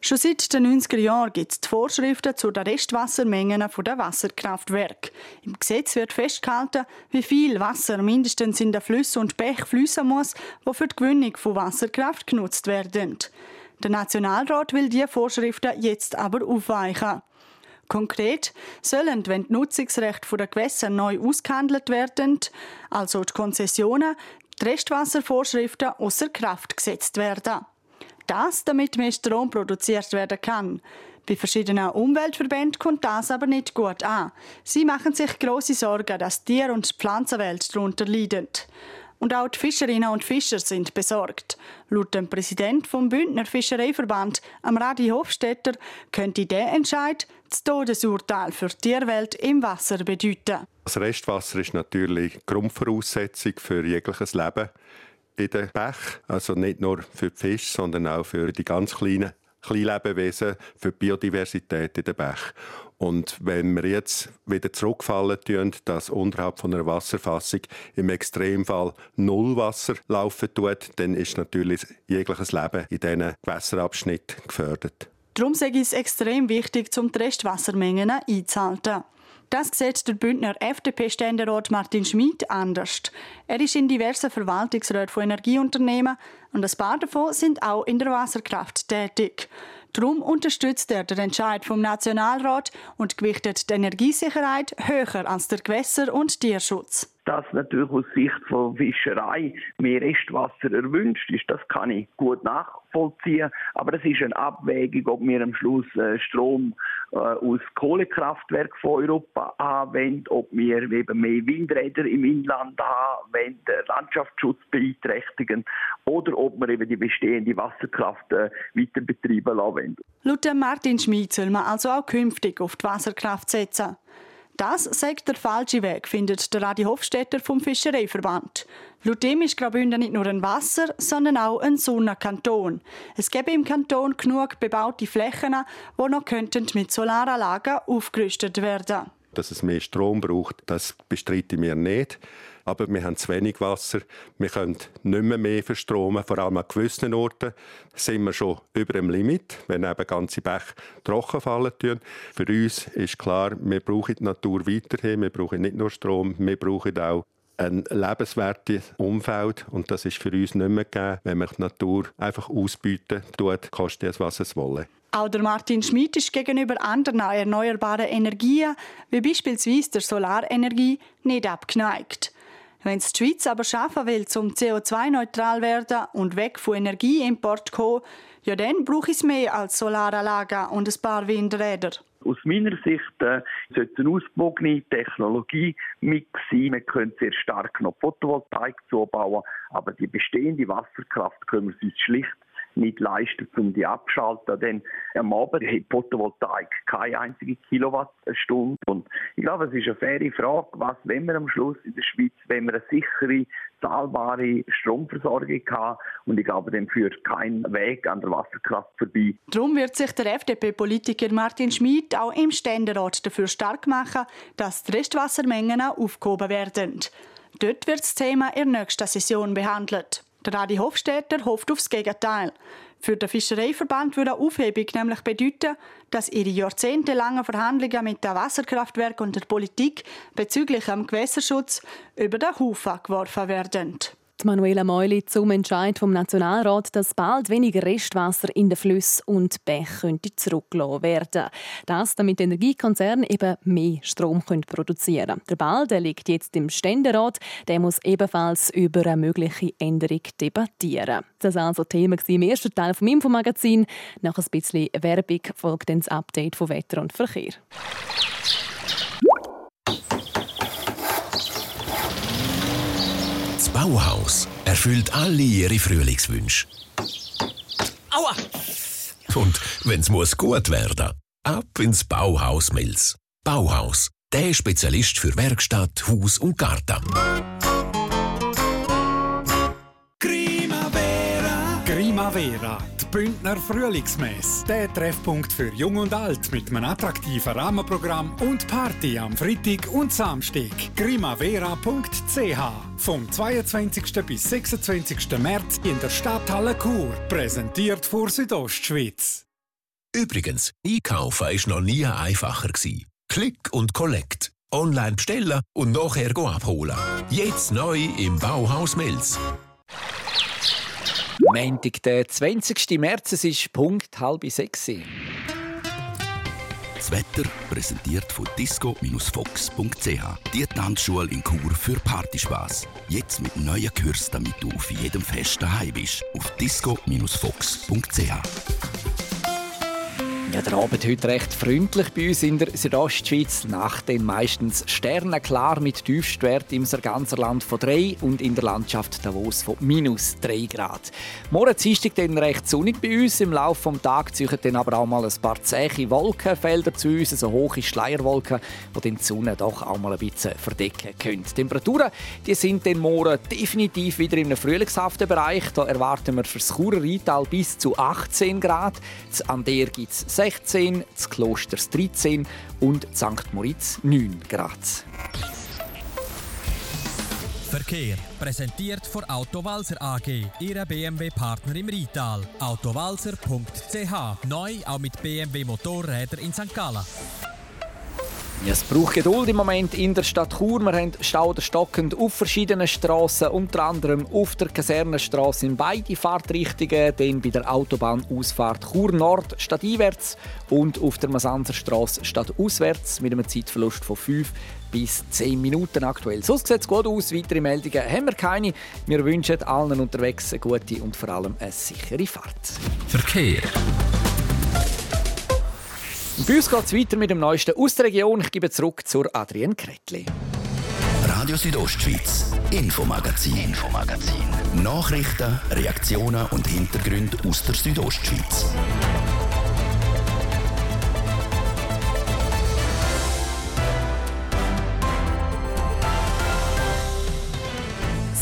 Schon 0.00 0.16
seit 0.16 0.52
den 0.52 0.80
90er 0.80 0.98
Jahren 0.98 1.32
gibt 1.32 1.52
es 1.52 1.60
die 1.60 1.68
Vorschriften 1.68 2.36
zu 2.36 2.52
den 2.52 2.62
Restwassermengen 2.62 3.60
der 3.60 3.98
Wasserkraftwerke. 3.98 5.10
Im 5.42 5.58
Gesetz 5.58 5.96
wird 5.96 6.12
festgehalten, 6.12 6.86
wie 7.10 7.22
viel 7.22 7.58
Wasser 7.58 7.98
mindestens 7.98 8.60
in 8.60 8.70
den 8.70 8.80
Flüssen 8.80 9.20
und 9.20 9.36
Bächen 9.36 9.66
fließen 9.66 10.06
muss, 10.06 10.34
die 10.66 10.74
für 10.74 10.86
die 10.86 10.94
Gewinnung 10.94 11.36
von 11.36 11.56
Wasserkraft 11.56 12.28
genutzt 12.28 12.68
werden. 12.68 13.18
Der 13.82 13.90
Nationalrat 13.90 14.72
will 14.72 14.88
diese 14.88 15.08
Vorschriften 15.08 15.80
jetzt 15.80 16.16
aber 16.16 16.46
aufweichen. 16.46 17.22
Konkret 17.88 18.52
sollen, 18.82 19.26
wenn 19.26 19.44
die 19.44 19.52
Nutzungsrechte 19.52 20.36
der 20.36 20.46
Gewässer 20.46 20.90
neu 20.90 21.18
ausgehandelt 21.18 21.88
werden, 21.88 22.38
also 22.90 23.24
die 23.24 23.32
Konzessionen, 23.32 24.14
die 24.60 24.64
Restwasservorschriften 24.64 25.88
außer 25.98 26.28
Kraft 26.28 26.76
gesetzt 26.76 27.16
werden. 27.16 27.64
Das, 28.28 28.62
damit 28.64 28.96
mehr 28.96 29.10
Strom 29.10 29.50
produziert 29.50 30.12
werden 30.12 30.38
kann. 30.40 30.82
Bei 31.26 31.34
verschiedenen 31.34 31.90
Umweltverbänden 31.90 32.78
kommt 32.78 33.04
das 33.04 33.30
aber 33.30 33.46
nicht 33.46 33.74
gut 33.74 34.02
an. 34.02 34.32
Sie 34.64 34.84
machen 34.84 35.14
sich 35.14 35.38
große 35.38 35.74
Sorgen, 35.74 36.18
dass 36.18 36.44
Tier- 36.44 36.72
und 36.72 36.86
Pflanzenwelt 36.98 37.74
darunter 37.74 38.06
leiden. 38.06 38.48
Und 39.18 39.34
auch 39.34 39.48
die 39.48 39.58
Fischerinnen 39.58 40.10
und 40.10 40.24
Fischer 40.24 40.58
sind 40.58 40.94
besorgt. 40.94 41.58
Laut 41.88 42.14
dem 42.14 42.28
Präsident 42.28 42.86
vom 42.86 43.08
Bündner 43.08 43.46
Fischereiverband, 43.46 44.40
am 44.62 44.76
Radi 44.76 45.08
Hofstetter, 45.08 45.72
könnte 46.12 46.46
der 46.46 46.72
Entscheid 46.72 47.26
das 47.48 47.64
Todesurteil 47.64 48.52
für 48.52 48.68
die 48.68 48.76
Tierwelt 48.76 49.34
im 49.36 49.62
Wasser 49.62 49.98
bedeuten. 50.04 50.66
Das 50.84 50.98
Restwasser 50.98 51.58
ist 51.58 51.74
natürlich 51.74 52.38
Grundvoraussetzung 52.46 53.54
für 53.56 53.84
jegliches 53.84 54.34
Leben 54.34 54.68
in 55.40 55.48
den 55.48 55.70
Bach. 55.72 55.98
Also 56.26 56.54
nicht 56.54 56.80
nur 56.80 57.02
für 57.02 57.30
die 57.30 57.36
Fische, 57.36 57.72
sondern 57.72 58.06
auch 58.06 58.24
für 58.24 58.52
die 58.52 58.64
ganz 58.64 58.94
kleinen 58.94 59.32
Kleinlebewesen, 59.62 60.56
für 60.76 60.92
die 60.92 60.98
Biodiversität 60.98 61.98
in 61.98 62.04
den 62.04 62.14
Bach. 62.14 62.52
Und 62.98 63.36
wenn 63.40 63.74
wir 63.76 63.88
jetzt 63.88 64.28
wieder 64.44 64.72
zurückfallen 64.72 65.38
tun, 65.40 65.72
dass 65.84 66.10
unterhalb 66.10 66.58
von 66.58 66.74
einer 66.74 66.86
Wasserfassung 66.86 67.60
im 67.94 68.08
Extremfall 68.08 68.92
null 69.16 69.56
Wasser 69.56 69.94
laufen 70.08 70.52
tut, 70.52 70.90
dann 70.96 71.14
ist 71.14 71.36
natürlich 71.36 71.86
jegliches 72.08 72.52
Leben 72.52 72.86
in 72.90 72.98
diesen 72.98 73.34
Gewässerabschnitt 73.42 74.36
gefördert. 74.48 75.08
Darum 75.34 75.52
ist 75.52 75.62
es 75.62 75.92
extrem 75.92 76.48
wichtig, 76.48 76.88
um 76.98 77.12
die 77.12 77.18
Restwassermengen 77.20 78.10
einzuhalten. 78.10 79.04
Das 79.50 79.70
sieht 79.72 80.06
der 80.06 80.12
Bündner 80.12 80.54
FDP-Ständerat 80.60 81.70
Martin 81.70 82.04
Schmid 82.04 82.50
anders. 82.50 83.02
Er 83.46 83.58
ist 83.60 83.76
in 83.76 83.88
diversen 83.88 84.30
Verwaltungsräten 84.30 85.08
von 85.08 85.22
Energieunternehmen 85.22 86.18
und 86.52 86.64
ein 86.64 86.76
paar 86.76 86.98
davon 86.98 87.32
sind 87.32 87.62
auch 87.62 87.84
in 87.84 87.98
der 87.98 88.10
Wasserkraft 88.10 88.88
tätig. 88.88 89.48
Darum 89.94 90.20
unterstützt 90.20 90.90
er 90.90 91.04
den 91.04 91.18
Entscheid 91.18 91.64
vom 91.64 91.80
Nationalrat 91.80 92.72
und 92.98 93.16
gewichtet 93.16 93.70
die 93.70 93.74
Energiesicherheit 93.74 94.76
höher 94.78 95.26
als 95.26 95.48
der 95.48 95.60
Gewässer- 95.60 96.12
und 96.12 96.40
Tierschutz 96.40 97.08
dass 97.28 97.44
natürlich 97.52 97.90
aus 97.90 98.06
Sicht 98.14 98.40
von 98.48 98.74
Fischerei 98.74 99.52
mehr 99.76 100.00
Restwasser 100.00 100.72
erwünscht 100.72 101.30
ist. 101.30 101.44
Das 101.48 101.60
kann 101.68 101.90
ich 101.90 102.08
gut 102.16 102.42
nachvollziehen. 102.42 103.50
Aber 103.74 103.92
es 103.92 104.02
ist 104.02 104.22
eine 104.22 104.34
Abwägung, 104.34 105.06
ob 105.08 105.20
wir 105.20 105.42
am 105.42 105.54
Schluss 105.54 105.84
äh, 105.96 106.18
Strom 106.20 106.74
äh, 107.12 107.16
aus 107.18 107.60
Kohlekraftwerken 107.74 108.78
von 108.80 109.04
Europa 109.04 109.52
anwenden, 109.58 110.24
ob 110.30 110.48
wir 110.52 110.90
eben 110.90 111.20
mehr 111.20 111.46
Windräder 111.46 112.06
im 112.06 112.24
Inland 112.24 112.80
haben, 112.80 113.28
wenn 113.32 113.58
Landschaftsschutz 113.88 114.58
beeinträchtigen 114.70 115.66
oder 116.06 116.36
ob 116.38 116.58
wir 116.58 116.70
eben 116.70 116.88
die 116.88 116.96
bestehende 116.96 117.54
Wasserkraft 117.58 118.32
äh, 118.32 118.48
weiter 118.72 119.02
betreiben 119.02 119.54
lassen. 119.54 119.96
Laut 120.22 120.46
Martin 120.54 120.98
Schmid 120.98 121.34
soll 121.34 121.50
man 121.50 121.64
also 121.64 121.90
auch 121.90 122.06
künftig 122.06 122.58
auf 122.62 122.76
die 122.76 122.84
Wasserkraft 122.84 123.50
setzen. 123.50 123.98
Das 124.58 124.82
sagt 124.82 125.28
der 125.28 125.36
falsche 125.36 125.82
Weg, 125.82 126.08
findet 126.08 126.52
der 126.52 126.64
Adi 126.64 126.82
Hofstetter 126.82 127.38
vom 127.38 127.60
Fischereiverband. 127.60 128.66
Laut 129.04 129.22
dem 129.22 129.42
ist 129.42 129.56
Graubünden 129.56 130.00
nicht 130.00 130.12
nur 130.12 130.26
ein 130.26 130.42
Wasser, 130.42 130.92
sondern 130.98 131.36
auch 131.36 131.60
ein 131.60 131.76
Sonnenkanton. 131.76 132.80
Es 133.16 133.30
gäbe 133.30 133.52
im 133.52 133.62
Kanton 133.64 134.16
genug 134.16 134.58
bebaute 134.58 135.06
Flächen, 135.06 135.54
die 135.96 136.08
noch 136.08 136.24
mit 136.74 136.90
Solaranlagen 136.90 137.78
aufgerüstet 137.86 138.60
werden 138.60 139.06
Dass 139.32 139.52
es 139.52 139.62
mehr 139.62 139.78
Strom 139.78 140.20
braucht, 140.20 140.56
das 140.66 140.96
bestreiten 141.08 141.62
wir 141.62 141.76
nicht 141.76 142.18
aber 142.68 142.86
wir 142.88 143.02
haben 143.02 143.16
zu 143.16 143.28
wenig 143.28 143.60
Wasser. 143.60 144.00
Wir 144.38 144.48
können 144.48 144.76
nicht 145.02 145.22
mehr, 145.22 145.38
mehr 145.38 145.62
verstromen. 145.62 146.22
Vor 146.22 146.38
allem 146.38 146.56
an 146.56 146.64
gewissen 146.68 147.14
Orten 147.14 147.52
sind 147.94 148.22
wir 148.24 148.32
schon 148.32 148.58
über 148.74 148.92
dem 148.92 149.10
Limit, 149.10 149.58
wenn 149.66 149.84
eben 149.84 150.06
ganze 150.06 150.40
Bäche 150.40 150.74
trocken 151.02 151.40
fallen. 151.40 151.72
Für 152.34 152.46
uns 152.46 152.86
ist 152.88 153.18
klar, 153.18 153.52
wir 153.58 153.80
brauchen 153.80 154.14
die 154.16 154.24
Natur 154.24 154.66
weiterhin. 154.66 155.22
Wir 155.22 155.30
brauchen 155.30 155.62
nicht 155.62 155.76
nur 155.76 155.90
Strom, 155.90 156.34
wir 156.38 156.56
brauchen 156.56 156.98
auch 156.98 157.24
ein 157.56 157.84
lebenswertes 157.90 158.92
Umfeld 158.98 159.66
und 159.70 159.90
das 159.90 160.04
ist 160.04 160.18
für 160.18 160.30
uns 160.30 160.54
nicht 160.54 160.68
mehr 160.68 160.84
gegeben, 160.84 161.18
wenn 161.24 161.38
man 161.38 161.48
die 161.48 161.60
Natur 161.60 162.04
einfach 162.16 162.48
ausbieten 162.48 163.22
tut, 163.36 163.70
kostet 163.72 164.10
es, 164.10 164.20
was 164.20 164.38
es 164.38 164.54
wolle. 164.54 164.86
Auch 165.10 165.28
der 165.28 165.42
Martin 165.42 165.82
Schmid 165.82 166.16
ist 166.16 166.32
gegenüber 166.32 166.80
anderen 166.82 167.20
erneuerbaren 167.20 168.06
Energien, 168.06 168.76
wie 169.10 169.20
beispielsweise 169.20 169.90
der 169.90 170.00
Solarenergie, 170.02 170.98
nicht 171.24 171.46
abgeneigt. 171.46 172.32
Wenn 172.84 172.98
es 172.98 173.12
die 173.12 173.24
Schweiz 173.24 173.46
aber 173.46 173.64
schaffen 173.64 174.06
will, 174.06 174.26
zum 174.26 174.48
CO2-neutral 174.48 175.62
werden 175.62 176.06
und 176.12 176.36
weg 176.36 176.58
von 176.60 176.76
Energieimport 176.76 177.68
zu 177.68 177.76
kommen, 177.76 178.04
ja 178.42 178.54
dann 178.54 178.84
braucht 178.84 179.08
es 179.08 179.24
mehr 179.24 179.54
als 179.54 179.78
Solaranlagen 179.78 180.68
und 180.68 180.88
ein 180.88 181.02
paar 181.02 181.26
Windräder. 181.26 181.90
Aus 182.24 182.36
meiner 182.44 182.76
Sicht 182.84 183.00
äh, 183.20 183.42
sollte 183.74 184.02
eine 184.02 184.10
ausgewogene 184.10 184.82
Technologie-Mix 184.90 186.28
sein. 186.50 186.70
Man 186.70 186.86
könnte 186.86 187.16
sehr 187.20 187.32
stark 187.32 187.80
noch 187.80 187.96
Photovoltaik 188.00 188.76
zubauen, 188.90 189.42
aber 189.70 189.92
die 189.92 190.06
bestehende 190.06 190.66
Wasserkraft 190.68 191.46
können 191.46 191.68
wir 191.68 191.82
uns 191.82 191.98
schlicht 192.00 192.36
nicht 192.78 193.00
leisten, 193.00 193.48
um 193.56 193.72
die 193.72 193.84
abzuschalten. 193.84 194.58
Denn 194.60 194.82
am 195.14 195.32
Abend 195.32 195.64
hat 195.64 195.82
Photovoltaik 195.90 196.68
keine 196.86 197.18
einzige 197.20 197.56
Kilowattstunde. 197.68 198.78
Und 198.86 199.06
ich 199.36 199.44
glaube, 199.44 199.66
es 199.66 199.74
ist 199.74 199.86
eine 199.86 199.96
faire 199.96 200.32
Frage, 200.32 200.68
was 200.72 200.96
wenn 201.04 201.26
wir 201.26 201.34
am 201.34 201.48
Schluss 201.48 201.76
in 201.84 201.94
der 201.94 202.02
Schweiz, 202.02 202.32
wenn 202.46 202.64
wir 202.64 202.74
eine 202.74 202.82
sichere, 202.90 203.44
zahlbare 203.80 204.64
Stromversorgung 204.68 205.62
haben. 205.70 205.98
Und 206.26 206.38
ich 206.38 206.44
glaube, 206.44 206.70
dann 206.70 206.88
führt 206.88 207.22
kein 207.24 207.64
Weg 207.72 208.06
an 208.06 208.20
der 208.20 208.30
Wasserkraft 208.30 208.90
vorbei. 208.98 209.34
Darum 209.50 209.76
wird 209.76 209.96
sich 209.96 210.12
der 210.12 210.34
FDP-Politiker 210.34 211.32
Martin 211.32 211.70
Schmid 211.70 212.16
auch 212.16 212.34
im 212.36 212.50
Ständerat 212.50 213.24
dafür 213.24 213.46
stark 213.46 213.86
machen, 213.86 214.24
dass 214.56 214.84
die 214.84 214.92
Restwassermengen 214.92 215.80
aufgehoben 215.80 216.48
werden. 216.48 217.00
Dort 217.60 217.86
wird 217.86 218.00
das 218.00 218.14
Thema 218.14 218.50
in 218.54 218.72
der 218.72 218.82
nächsten 218.82 219.06
Session 219.06 219.54
behandelt. 219.54 220.24
Der 220.44 220.54
Adi 220.54 220.76
Hofstetter 220.76 221.44
hofft 221.44 221.70
aufs 221.72 221.90
Gegenteil. 221.90 222.52
Für 223.00 223.16
den 223.16 223.28
Fischereiverband 223.28 224.16
würde 224.16 224.32
eine 224.32 224.40
Aufhebung 224.40 224.86
nämlich 224.94 225.20
bedeuten, 225.22 225.76
dass 226.10 226.28
ihre 226.28 226.48
jahrzehntelangen 226.48 227.44
Verhandlungen 227.44 228.04
mit 228.04 228.22
den 228.24 228.34
Wasserkraftwerken 228.34 229.26
und 229.26 229.36
der 229.36 229.46
Politik 229.46 230.04
bezüglich 230.34 230.84
dem 230.86 231.06
Gewässerschutz 231.06 231.82
über 232.16 232.38
den 232.38 232.58
Haufen 232.58 233.00
geworfen 233.02 233.48
werden. 233.48 233.98
Manuela 234.44 234.84
Meuli 234.84 235.24
zum 235.24 235.50
Entscheid 235.50 235.98
vom 235.98 236.12
Nationalrat, 236.12 236.94
dass 236.94 237.12
bald 237.14 237.48
weniger 237.48 237.82
Restwasser 237.82 238.54
in 238.54 238.68
den 238.68 238.76
Flüssen 238.76 239.22
und 239.26 239.64
Bächen 239.64 240.20
zurückgelassen 240.36 241.02
werden 241.02 241.46
Das, 241.86 242.14
damit 242.14 242.40
Energiekonzerne 242.40 243.28
eben 243.28 243.56
mehr 243.64 243.98
Strom 244.02 244.42
produzieren 244.42 245.26
können. 245.26 245.42
Der 245.50 245.56
Ball 245.56 245.86
der 245.86 246.00
liegt 246.00 246.28
jetzt 246.28 246.54
im 246.54 246.68
Ständerat. 246.68 247.38
Der 247.66 247.80
muss 247.80 247.98
ebenfalls 248.04 248.70
über 248.70 249.04
eine 249.06 249.16
mögliche 249.16 249.72
Änderung 249.78 250.22
debattieren. 250.40 251.24
Das 251.40 251.56
war 251.56 251.66
also 251.66 251.84
Thema 251.84 252.16
im 252.26 252.42
ersten 252.42 252.72
Teil 252.72 252.94
vom 252.94 253.08
Infomagazin. 253.08 253.86
Nach 254.20 254.38
ein 254.38 254.44
bisschen 254.50 254.88
Werbung 255.00 255.40
folgt 255.56 255.88
dann 255.88 255.98
das 255.98 256.08
Update 256.08 256.54
von 256.54 256.68
Wetter 256.68 257.00
und 257.00 257.12
Verkehr. 257.12 257.54
Bauhaus 263.88 264.46
erfüllt 264.66 265.14
alle 265.14 265.40
ihre 265.40 265.78
Frühlingswünsche. 265.78 266.66
Aua! 268.10 268.34
Und 269.34 269.58
wenn's 269.84 270.10
muss 270.10 270.36
gut 270.36 270.68
werden, 270.68 271.12
ab 271.42 271.64
ins 271.78 272.04
Bauhaus 272.04 272.70
Mills. 272.74 273.16
Bauhaus, 273.44 274.10
der 274.30 274.52
Spezialist 274.52 275.18
für 275.18 275.34
Werkstatt, 275.36 276.06
Haus 276.06 276.36
und 276.36 276.58
Garten. 276.58 277.02
Primavera 282.38 282.78
Bündner 283.10 283.56
Frühlingsmess. 283.56 284.62
Der 284.68 284.92
Treffpunkt 284.94 285.52
für 285.52 285.74
Jung 285.74 285.96
und 285.96 286.14
Alt 286.14 286.52
mit 286.52 286.68
einem 286.68 286.84
attraktiven 286.84 287.52
Rahmenprogramm 287.52 288.36
und 288.40 288.64
Party 288.68 289.18
am 289.18 289.36
Freitag 289.36 289.88
und 289.90 290.12
Samstag. 290.12 290.70
grimavera.ch 290.94 292.60
vom 292.96 293.32
22. 293.32 294.24
bis 294.24 294.44
26. 294.44 295.36
März 295.38 295.80
in 295.82 295.98
der 295.98 296.10
Stadthalle 296.10 296.78
Chur. 296.78 297.10
Präsentiert 297.28 298.06
vor 298.06 298.30
Südostschweiz. 298.30 299.44
Übrigens, 300.14 300.70
einkaufen 300.86 301.48
war 301.48 301.74
noch 301.74 301.80
nie 301.80 302.06
einfacher. 302.06 302.70
Klick 303.28 303.58
und 303.72 303.94
Collect. 303.94 304.52
Online 304.72 305.16
bestellen 305.16 305.60
und 305.74 305.90
nachher 305.90 306.30
abholen. 306.36 306.96
Jetzt 307.30 307.72
neu 307.72 307.98
im 308.16 308.38
Bauhaus 308.38 308.94
Mills. 308.94 309.40
Montag, 311.40 312.02
der 312.02 312.26
20. 312.26 312.98
März, 312.98 313.32
es 313.32 313.44
ist 313.44 313.72
Punkt 313.72 314.18
halb 314.18 314.44
sechs. 314.50 314.90
Das 316.96 317.12
Wetter 317.12 317.48
präsentiert 317.70 318.30
von 318.32 318.48
disco-fox.ch. 318.58 320.52
Die 320.52 320.66
Tanzschule 320.66 321.30
in 321.30 321.44
Chur 321.44 321.70
für 321.70 321.98
Partyspaß. 322.00 322.88
Jetzt 323.08 323.40
mit 323.40 323.56
neuen 323.56 323.94
Kürzen, 323.94 324.32
damit 324.32 324.54
du 324.60 324.68
auf 324.72 324.90
jedem 324.90 325.22
Fest 325.22 325.62
daheim 325.62 325.92
bist. 325.92 326.24
Auf 326.34 326.50
disco-fox.ch. 326.56 329.27
Ja, 330.50 330.62
der 330.62 330.72
Abend 330.72 331.04
heute 331.06 331.28
recht 331.28 331.52
freundlich 331.52 332.08
bei 332.14 332.28
uns 332.28 332.42
in 332.42 332.56
der 332.56 332.74
Südostschweiz. 332.74 333.64
Nach 333.68 334.00
den 334.00 334.24
meistens 334.24 334.82
sternenklar 334.86 335.78
mit 335.80 336.06
Tiefstwert 336.06 336.72
im 336.72 336.86
ganzen 337.02 337.36
Land 337.36 337.62
von 337.62 337.78
3 337.78 338.16
und 338.22 338.40
in 338.40 338.54
der 338.54 338.64
Landschaft 338.64 339.26
Davos 339.26 339.62
von 339.62 339.76
minus 339.80 340.36
3 340.40 340.66
Grad. 340.72 341.12
Morgen 341.50 341.76
Dienstag 341.76 342.14
dann 342.14 342.38
recht 342.38 342.66
sonnig 342.66 342.98
bei 342.98 343.20
uns. 343.20 343.42
Im 343.42 343.52
Laufe 343.52 343.92
des 343.92 344.00
Tages 344.00 344.38
ziehen 344.38 344.58
dann 344.62 344.76
aber 344.76 344.96
auch 344.96 345.04
mal 345.04 345.22
ein 345.22 345.32
paar 345.42 345.60
zähe 345.62 346.08
Wolkenfelder 346.08 346.94
zu 346.94 347.08
uns, 347.08 347.30
so 347.30 347.50
hohe 347.50 347.82
Schleierwolken, 347.82 348.60
die 349.04 349.10
die 349.10 349.22
Sonne 349.22 349.54
doch 349.54 349.82
auch 349.82 349.98
mal 349.98 350.12
ein 350.12 350.18
bisschen 350.18 350.54
verdecken 350.56 351.10
können. 351.18 351.44
Die 351.44 351.54
Temperaturen 351.54 352.10
die 352.46 352.54
sind 352.54 352.86
dann 352.86 352.98
morgen 352.98 353.38
definitiv 353.50 354.18
wieder 354.18 354.38
in 354.38 354.46
einem 354.46 354.56
frühlingshaften 354.56 355.28
Bereich. 355.28 355.64
Da 355.74 355.84
erwarten 355.84 356.36
wir 356.36 356.44
für 356.44 356.58
das 356.58 356.74
Churer 356.74 357.42
bis 357.50 357.76
zu 357.76 357.98
18 357.98 358.60
Grad. 358.60 358.94
An 359.46 359.62
der 359.62 359.86
gibt 359.86 360.12
es 360.12 360.37
16, 360.38 361.04
das 361.16 361.28
Klosters 361.28 361.90
13 361.90 362.46
und 362.78 363.08
St. 363.12 363.52
Moritz 363.52 363.98
9 364.04 364.40
Grad. 364.48 364.78
Verkehr 367.68 368.16
präsentiert 368.38 369.04
von 369.04 369.24
Autowalzer 369.24 370.00
AG, 370.00 370.46
Ihrer 370.60 370.86
BMW-Partner 370.86 371.74
im 371.74 371.88
Rital. 371.88 372.42
Autowalzer.ch 372.60 374.46
neu 374.46 374.74
auch 374.86 375.00
mit 375.00 375.20
BMW 375.20 375.64
Motorräder 375.64 376.38
in 376.38 376.52
St. 376.52 376.72
Gallen. 376.72 377.04
Es 378.66 378.82
braucht 378.82 379.14
Geduld 379.14 379.48
im 379.48 379.56
Moment 379.56 379.94
in 379.94 380.14
der 380.14 380.22
Stadt 380.22 380.58
Chur. 380.58 380.80
Wir 380.80 380.92
haben 380.92 381.12
Stau 381.20 381.54
stockend 381.58 382.18
auf 382.18 382.34
verschiedenen 382.34 382.88
Strassen, 382.88 383.48
unter 383.48 383.84
anderem 383.84 384.26
auf 384.32 384.56
der 384.56 384.68
Kasernenstraße 384.68 385.66
in 385.66 385.76
beide 385.76 386.16
Fahrtrichtungen, 386.16 387.14
dann 387.16 387.40
bei 387.40 387.50
der 387.50 387.72
Autobahnausfahrt 387.72 388.92
Chur 388.92 389.12
Nord 389.12 389.54
stadteinwärts 389.58 390.36
und 390.70 391.00
auf 391.00 391.18
der 391.18 391.30
Masanzerstraße 391.30 392.24
stadtauswärts 392.24 393.20
mit 393.20 393.32
einem 393.32 393.46
Zeitverlust 393.46 394.04
von 394.04 394.16
5 394.16 394.52
bis 394.90 395.24
10 395.30 395.60
Minuten 395.60 396.04
aktuell. 396.04 396.42
So 396.42 396.56
sieht 396.56 396.80
es 396.80 396.88
gut 396.88 397.06
aus. 397.06 397.32
Weitere 397.32 397.60
Meldungen 397.60 398.02
haben 398.02 398.26
wir 398.26 398.34
keine. 398.34 398.72
Wir 399.06 399.24
wünschen 399.24 399.62
allen 399.62 400.00
unterwegs 400.00 400.52
eine 400.52 400.60
gute 400.60 401.02
und 401.02 401.16
vor 401.16 401.28
allem 401.28 401.54
eine 401.60 401.72
sichere 401.72 402.26
Fahrt. 402.26 402.72
Verkehr. 403.06 403.62
Bei 406.48 406.56
uns 406.56 406.70
geht 406.70 406.84
es 406.86 406.94
weiter 406.94 407.16
mit 407.18 407.28
dem 407.28 407.40
Neuesten 407.40 407.76
aus 407.76 407.94
der 407.94 408.06
Region. 408.06 408.40
Ich 408.40 408.50
gebe 408.50 408.70
zurück 408.70 409.06
zur 409.06 409.28
Adrienne 409.36 409.74
Kretli. 409.74 410.24
Radio 411.26 411.56
Südostschweiz, 411.56 412.52
Infomagazin, 412.70 413.56
Infomagazin. 413.56 414.82
Nachrichten, 414.82 415.60
Reaktionen 415.70 416.46
und 416.46 416.66
Hintergründe 416.66 417.36
aus 417.46 417.62
der 417.64 417.74
Südostschweiz. 417.74 418.64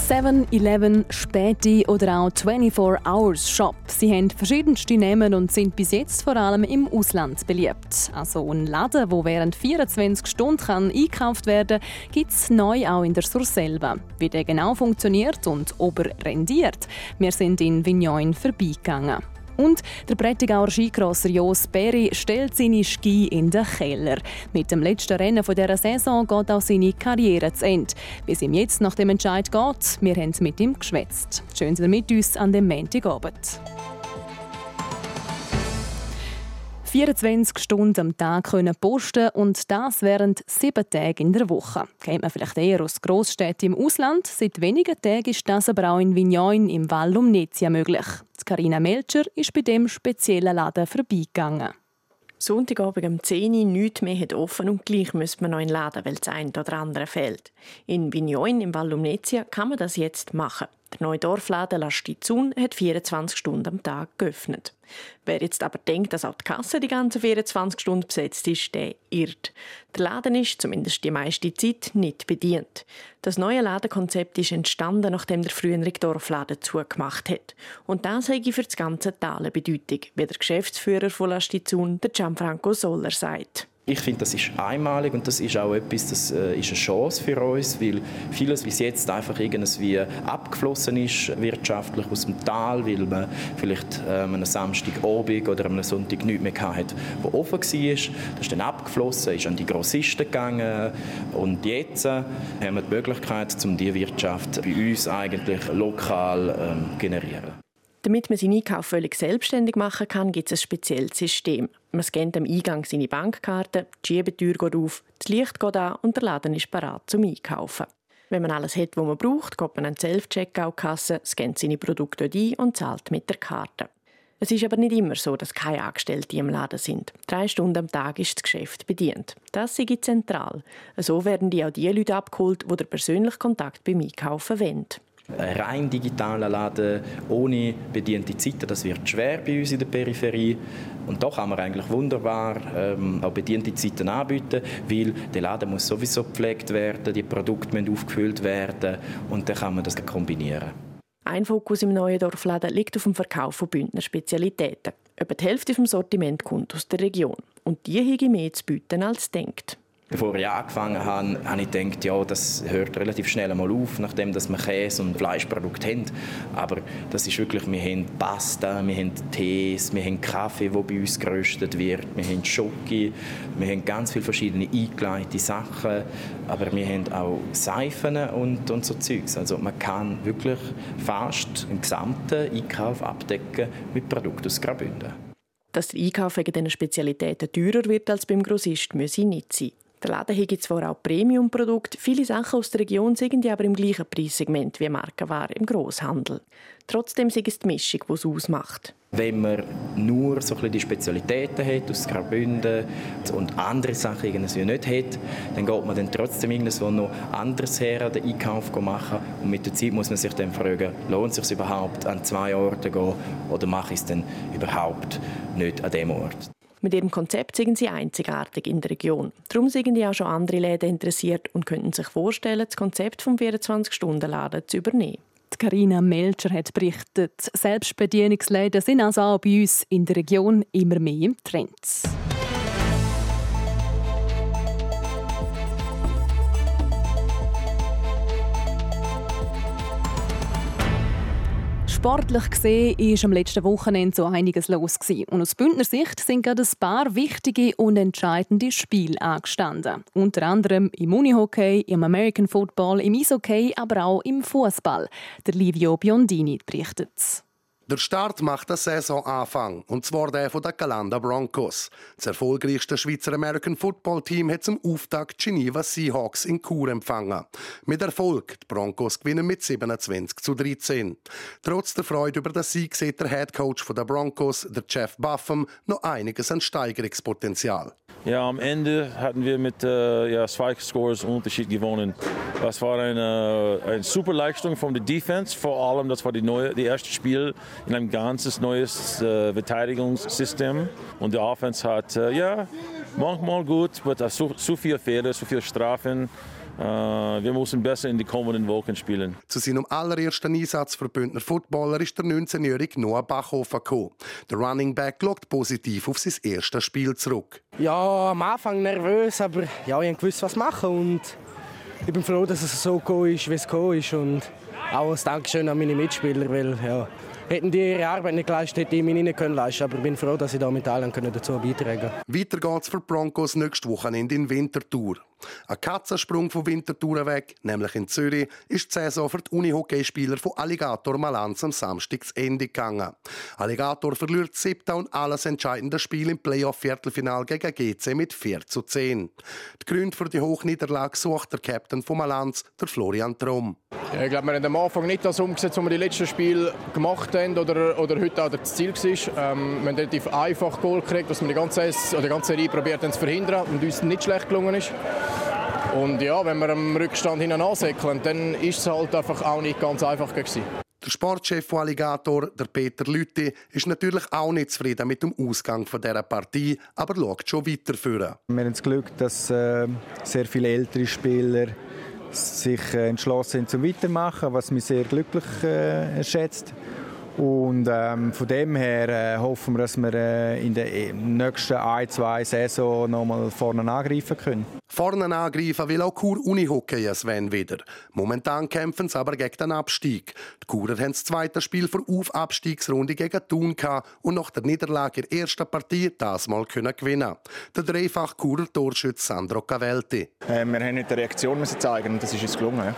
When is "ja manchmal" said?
292.32-293.64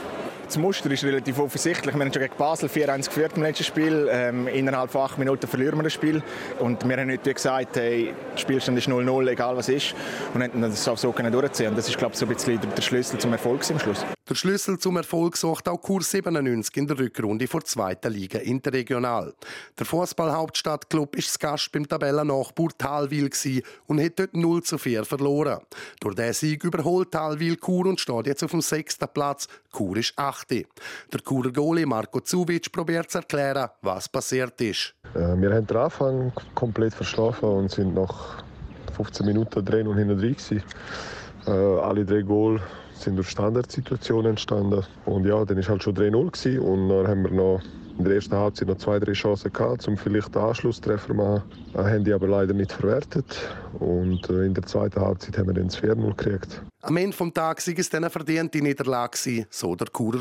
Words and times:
Das 0.49 0.57
Muster 0.57 0.91
ist 0.91 1.05
relativ 1.05 1.39
offensichtlich. 1.41 1.95
Wir 1.95 2.01
haben 2.01 2.11
schon 2.11 2.23
gegen 2.23 2.35
Basel 2.39 2.71
4-1 2.71 3.09
geführt 3.09 3.33
im 3.37 3.43
letzten 3.43 3.65
Spiel. 3.65 4.09
Ähm, 4.11 4.49
innerhalb 4.49 4.91
von 4.91 5.03
acht 5.03 5.19
Minuten 5.19 5.47
verlieren 5.47 5.79
wir 5.79 5.83
das 5.83 5.93
Spiel. 5.93 6.23
Und 6.59 6.89
wir 6.89 6.97
haben 6.97 7.11
heute 7.11 7.35
gesagt, 7.35 7.77
hey, 7.77 8.15
der 8.33 8.39
Spielstand 8.39 8.79
ist 8.79 8.89
0-0, 8.89 9.31
egal 9.31 9.59
was 9.59 9.69
ist. 9.69 9.95
Und 10.33 10.43
haben 10.43 10.63
das 10.63 10.89
auch 10.89 10.97
so 10.97 11.13
durchziehen. 11.13 11.69
Und 11.69 11.77
das 11.77 11.91
ist, 11.91 11.99
glaube 11.99 12.15
ich, 12.15 12.19
so 12.19 12.25
ein 12.25 12.33
bisschen 12.33 12.59
der 12.75 12.81
Schlüssel 12.81 13.19
zum 13.19 13.33
Erfolg 13.33 13.61
am 13.71 13.79
Schluss. 13.79 14.07
Der 14.29 14.35
Schlüssel 14.35 14.79
zum 14.79 14.99
Erfolg 14.99 15.39
sucht 15.39 15.71
auch 15.71 15.81
Kurs 15.81 16.11
97 16.11 16.77
in 16.77 16.87
der 16.87 16.99
Rückrunde 16.99 17.47
vor 17.47 17.65
zweiter 17.65 18.11
Liga 18.11 18.39
interregional. 18.39 19.33
Der 19.79 19.87
Fußballhauptstadtclub 19.87 21.17
ist 21.17 21.29
das 21.29 21.39
Gast 21.39 21.73
beim 21.73 21.89
Tabellennachbar 21.89 22.69
Talwil 22.77 23.31
und 23.87 24.03
hat 24.03 24.19
dort 24.19 24.37
0 24.37 24.63
zu 24.65 24.77
4 24.77 25.07
verloren. 25.07 25.61
Durch 26.01 26.15
diesen 26.15 26.35
Sieg 26.35 26.63
überholt 26.63 27.11
Talwil 27.11 27.57
Kur 27.57 27.87
und 27.87 28.01
steht 28.01 28.27
jetzt 28.27 28.45
auf 28.45 28.51
dem 28.51 28.61
sechsten 28.61 29.09
Platz. 29.09 29.49
Kur 29.73 29.97
ist 29.97 30.13
achte. 30.17 30.65
Der 31.11 31.21
Kurer 31.23 31.51
Goalie 31.51 31.87
Marco 31.87 32.21
Zubic 32.21 32.71
probiert 32.71 33.11
zu 33.11 33.19
erklären, 33.19 33.71
was 33.81 34.11
passiert 34.11 34.61
ist. 34.61 34.95
Äh, 35.15 35.41
wir 35.41 35.55
haben 35.55 35.67
den 35.67 35.77
Anfang 35.79 36.33
komplett 36.55 36.93
verschlafen 36.93 37.49
und 37.49 37.71
sind 37.71 37.95
nach 37.95 38.45
15 38.95 39.25
Minuten 39.25 39.65
drehen 39.65 39.87
und 39.87 39.97
hinten 39.97 40.19
drin. 40.19 40.37
Äh, 41.47 41.51
alle 41.51 42.05
drei 42.05 42.21
Goal 42.21 42.61
sind 42.99 43.17
durch 43.17 43.29
Standardsituationen 43.29 44.31
entstanden. 44.31 44.85
Und 45.07 45.25
ja, 45.25 45.45
dann 45.45 45.57
war 45.57 45.69
halt 45.69 45.83
schon 45.83 45.95
3-0 45.95 46.59
und 46.59 46.89
dann 46.89 47.09
haben 47.09 47.25
wir 47.25 47.31
noch 47.31 47.63
in 47.99 48.05
der 48.05 48.15
ersten 48.15 48.37
Halbzeit 48.37 48.69
noch 48.69 48.79
zwei, 48.79 48.99
drei 49.01 49.13
Chancen 49.13 49.53
gehabt, 49.53 49.87
um 49.89 49.97
vielleicht 49.97 50.35
den 50.35 50.43
Anschlusstreffer 50.43 51.09
zu 51.09 51.15
machen. 51.15 51.43
Äh, 51.75 51.79
haben 51.79 52.05
die 52.05 52.13
aber 52.13 52.29
leider 52.29 52.55
nicht 52.55 52.73
verwertet. 52.73 53.27
Und 53.79 54.29
äh, 54.31 54.45
in 54.45 54.55
der 54.55 54.65
zweiten 54.65 55.01
Halbzeit 55.01 55.37
haben 55.37 55.49
wir 55.49 55.55
dann 55.55 55.67
das 55.67 55.79
4-0 55.83 56.17
gekriegt. 56.17 56.63
Am 56.83 56.97
Ende 56.97 57.17
des 57.17 57.33
Tages 57.35 57.67
war 57.67 57.79
es 57.79 57.91
dann 57.91 58.05
eine 58.05 58.11
verdiente 58.11 58.59
Niederlage, 58.59 59.47
so 59.51 59.75
der 59.75 59.89
Kurer. 59.89 60.21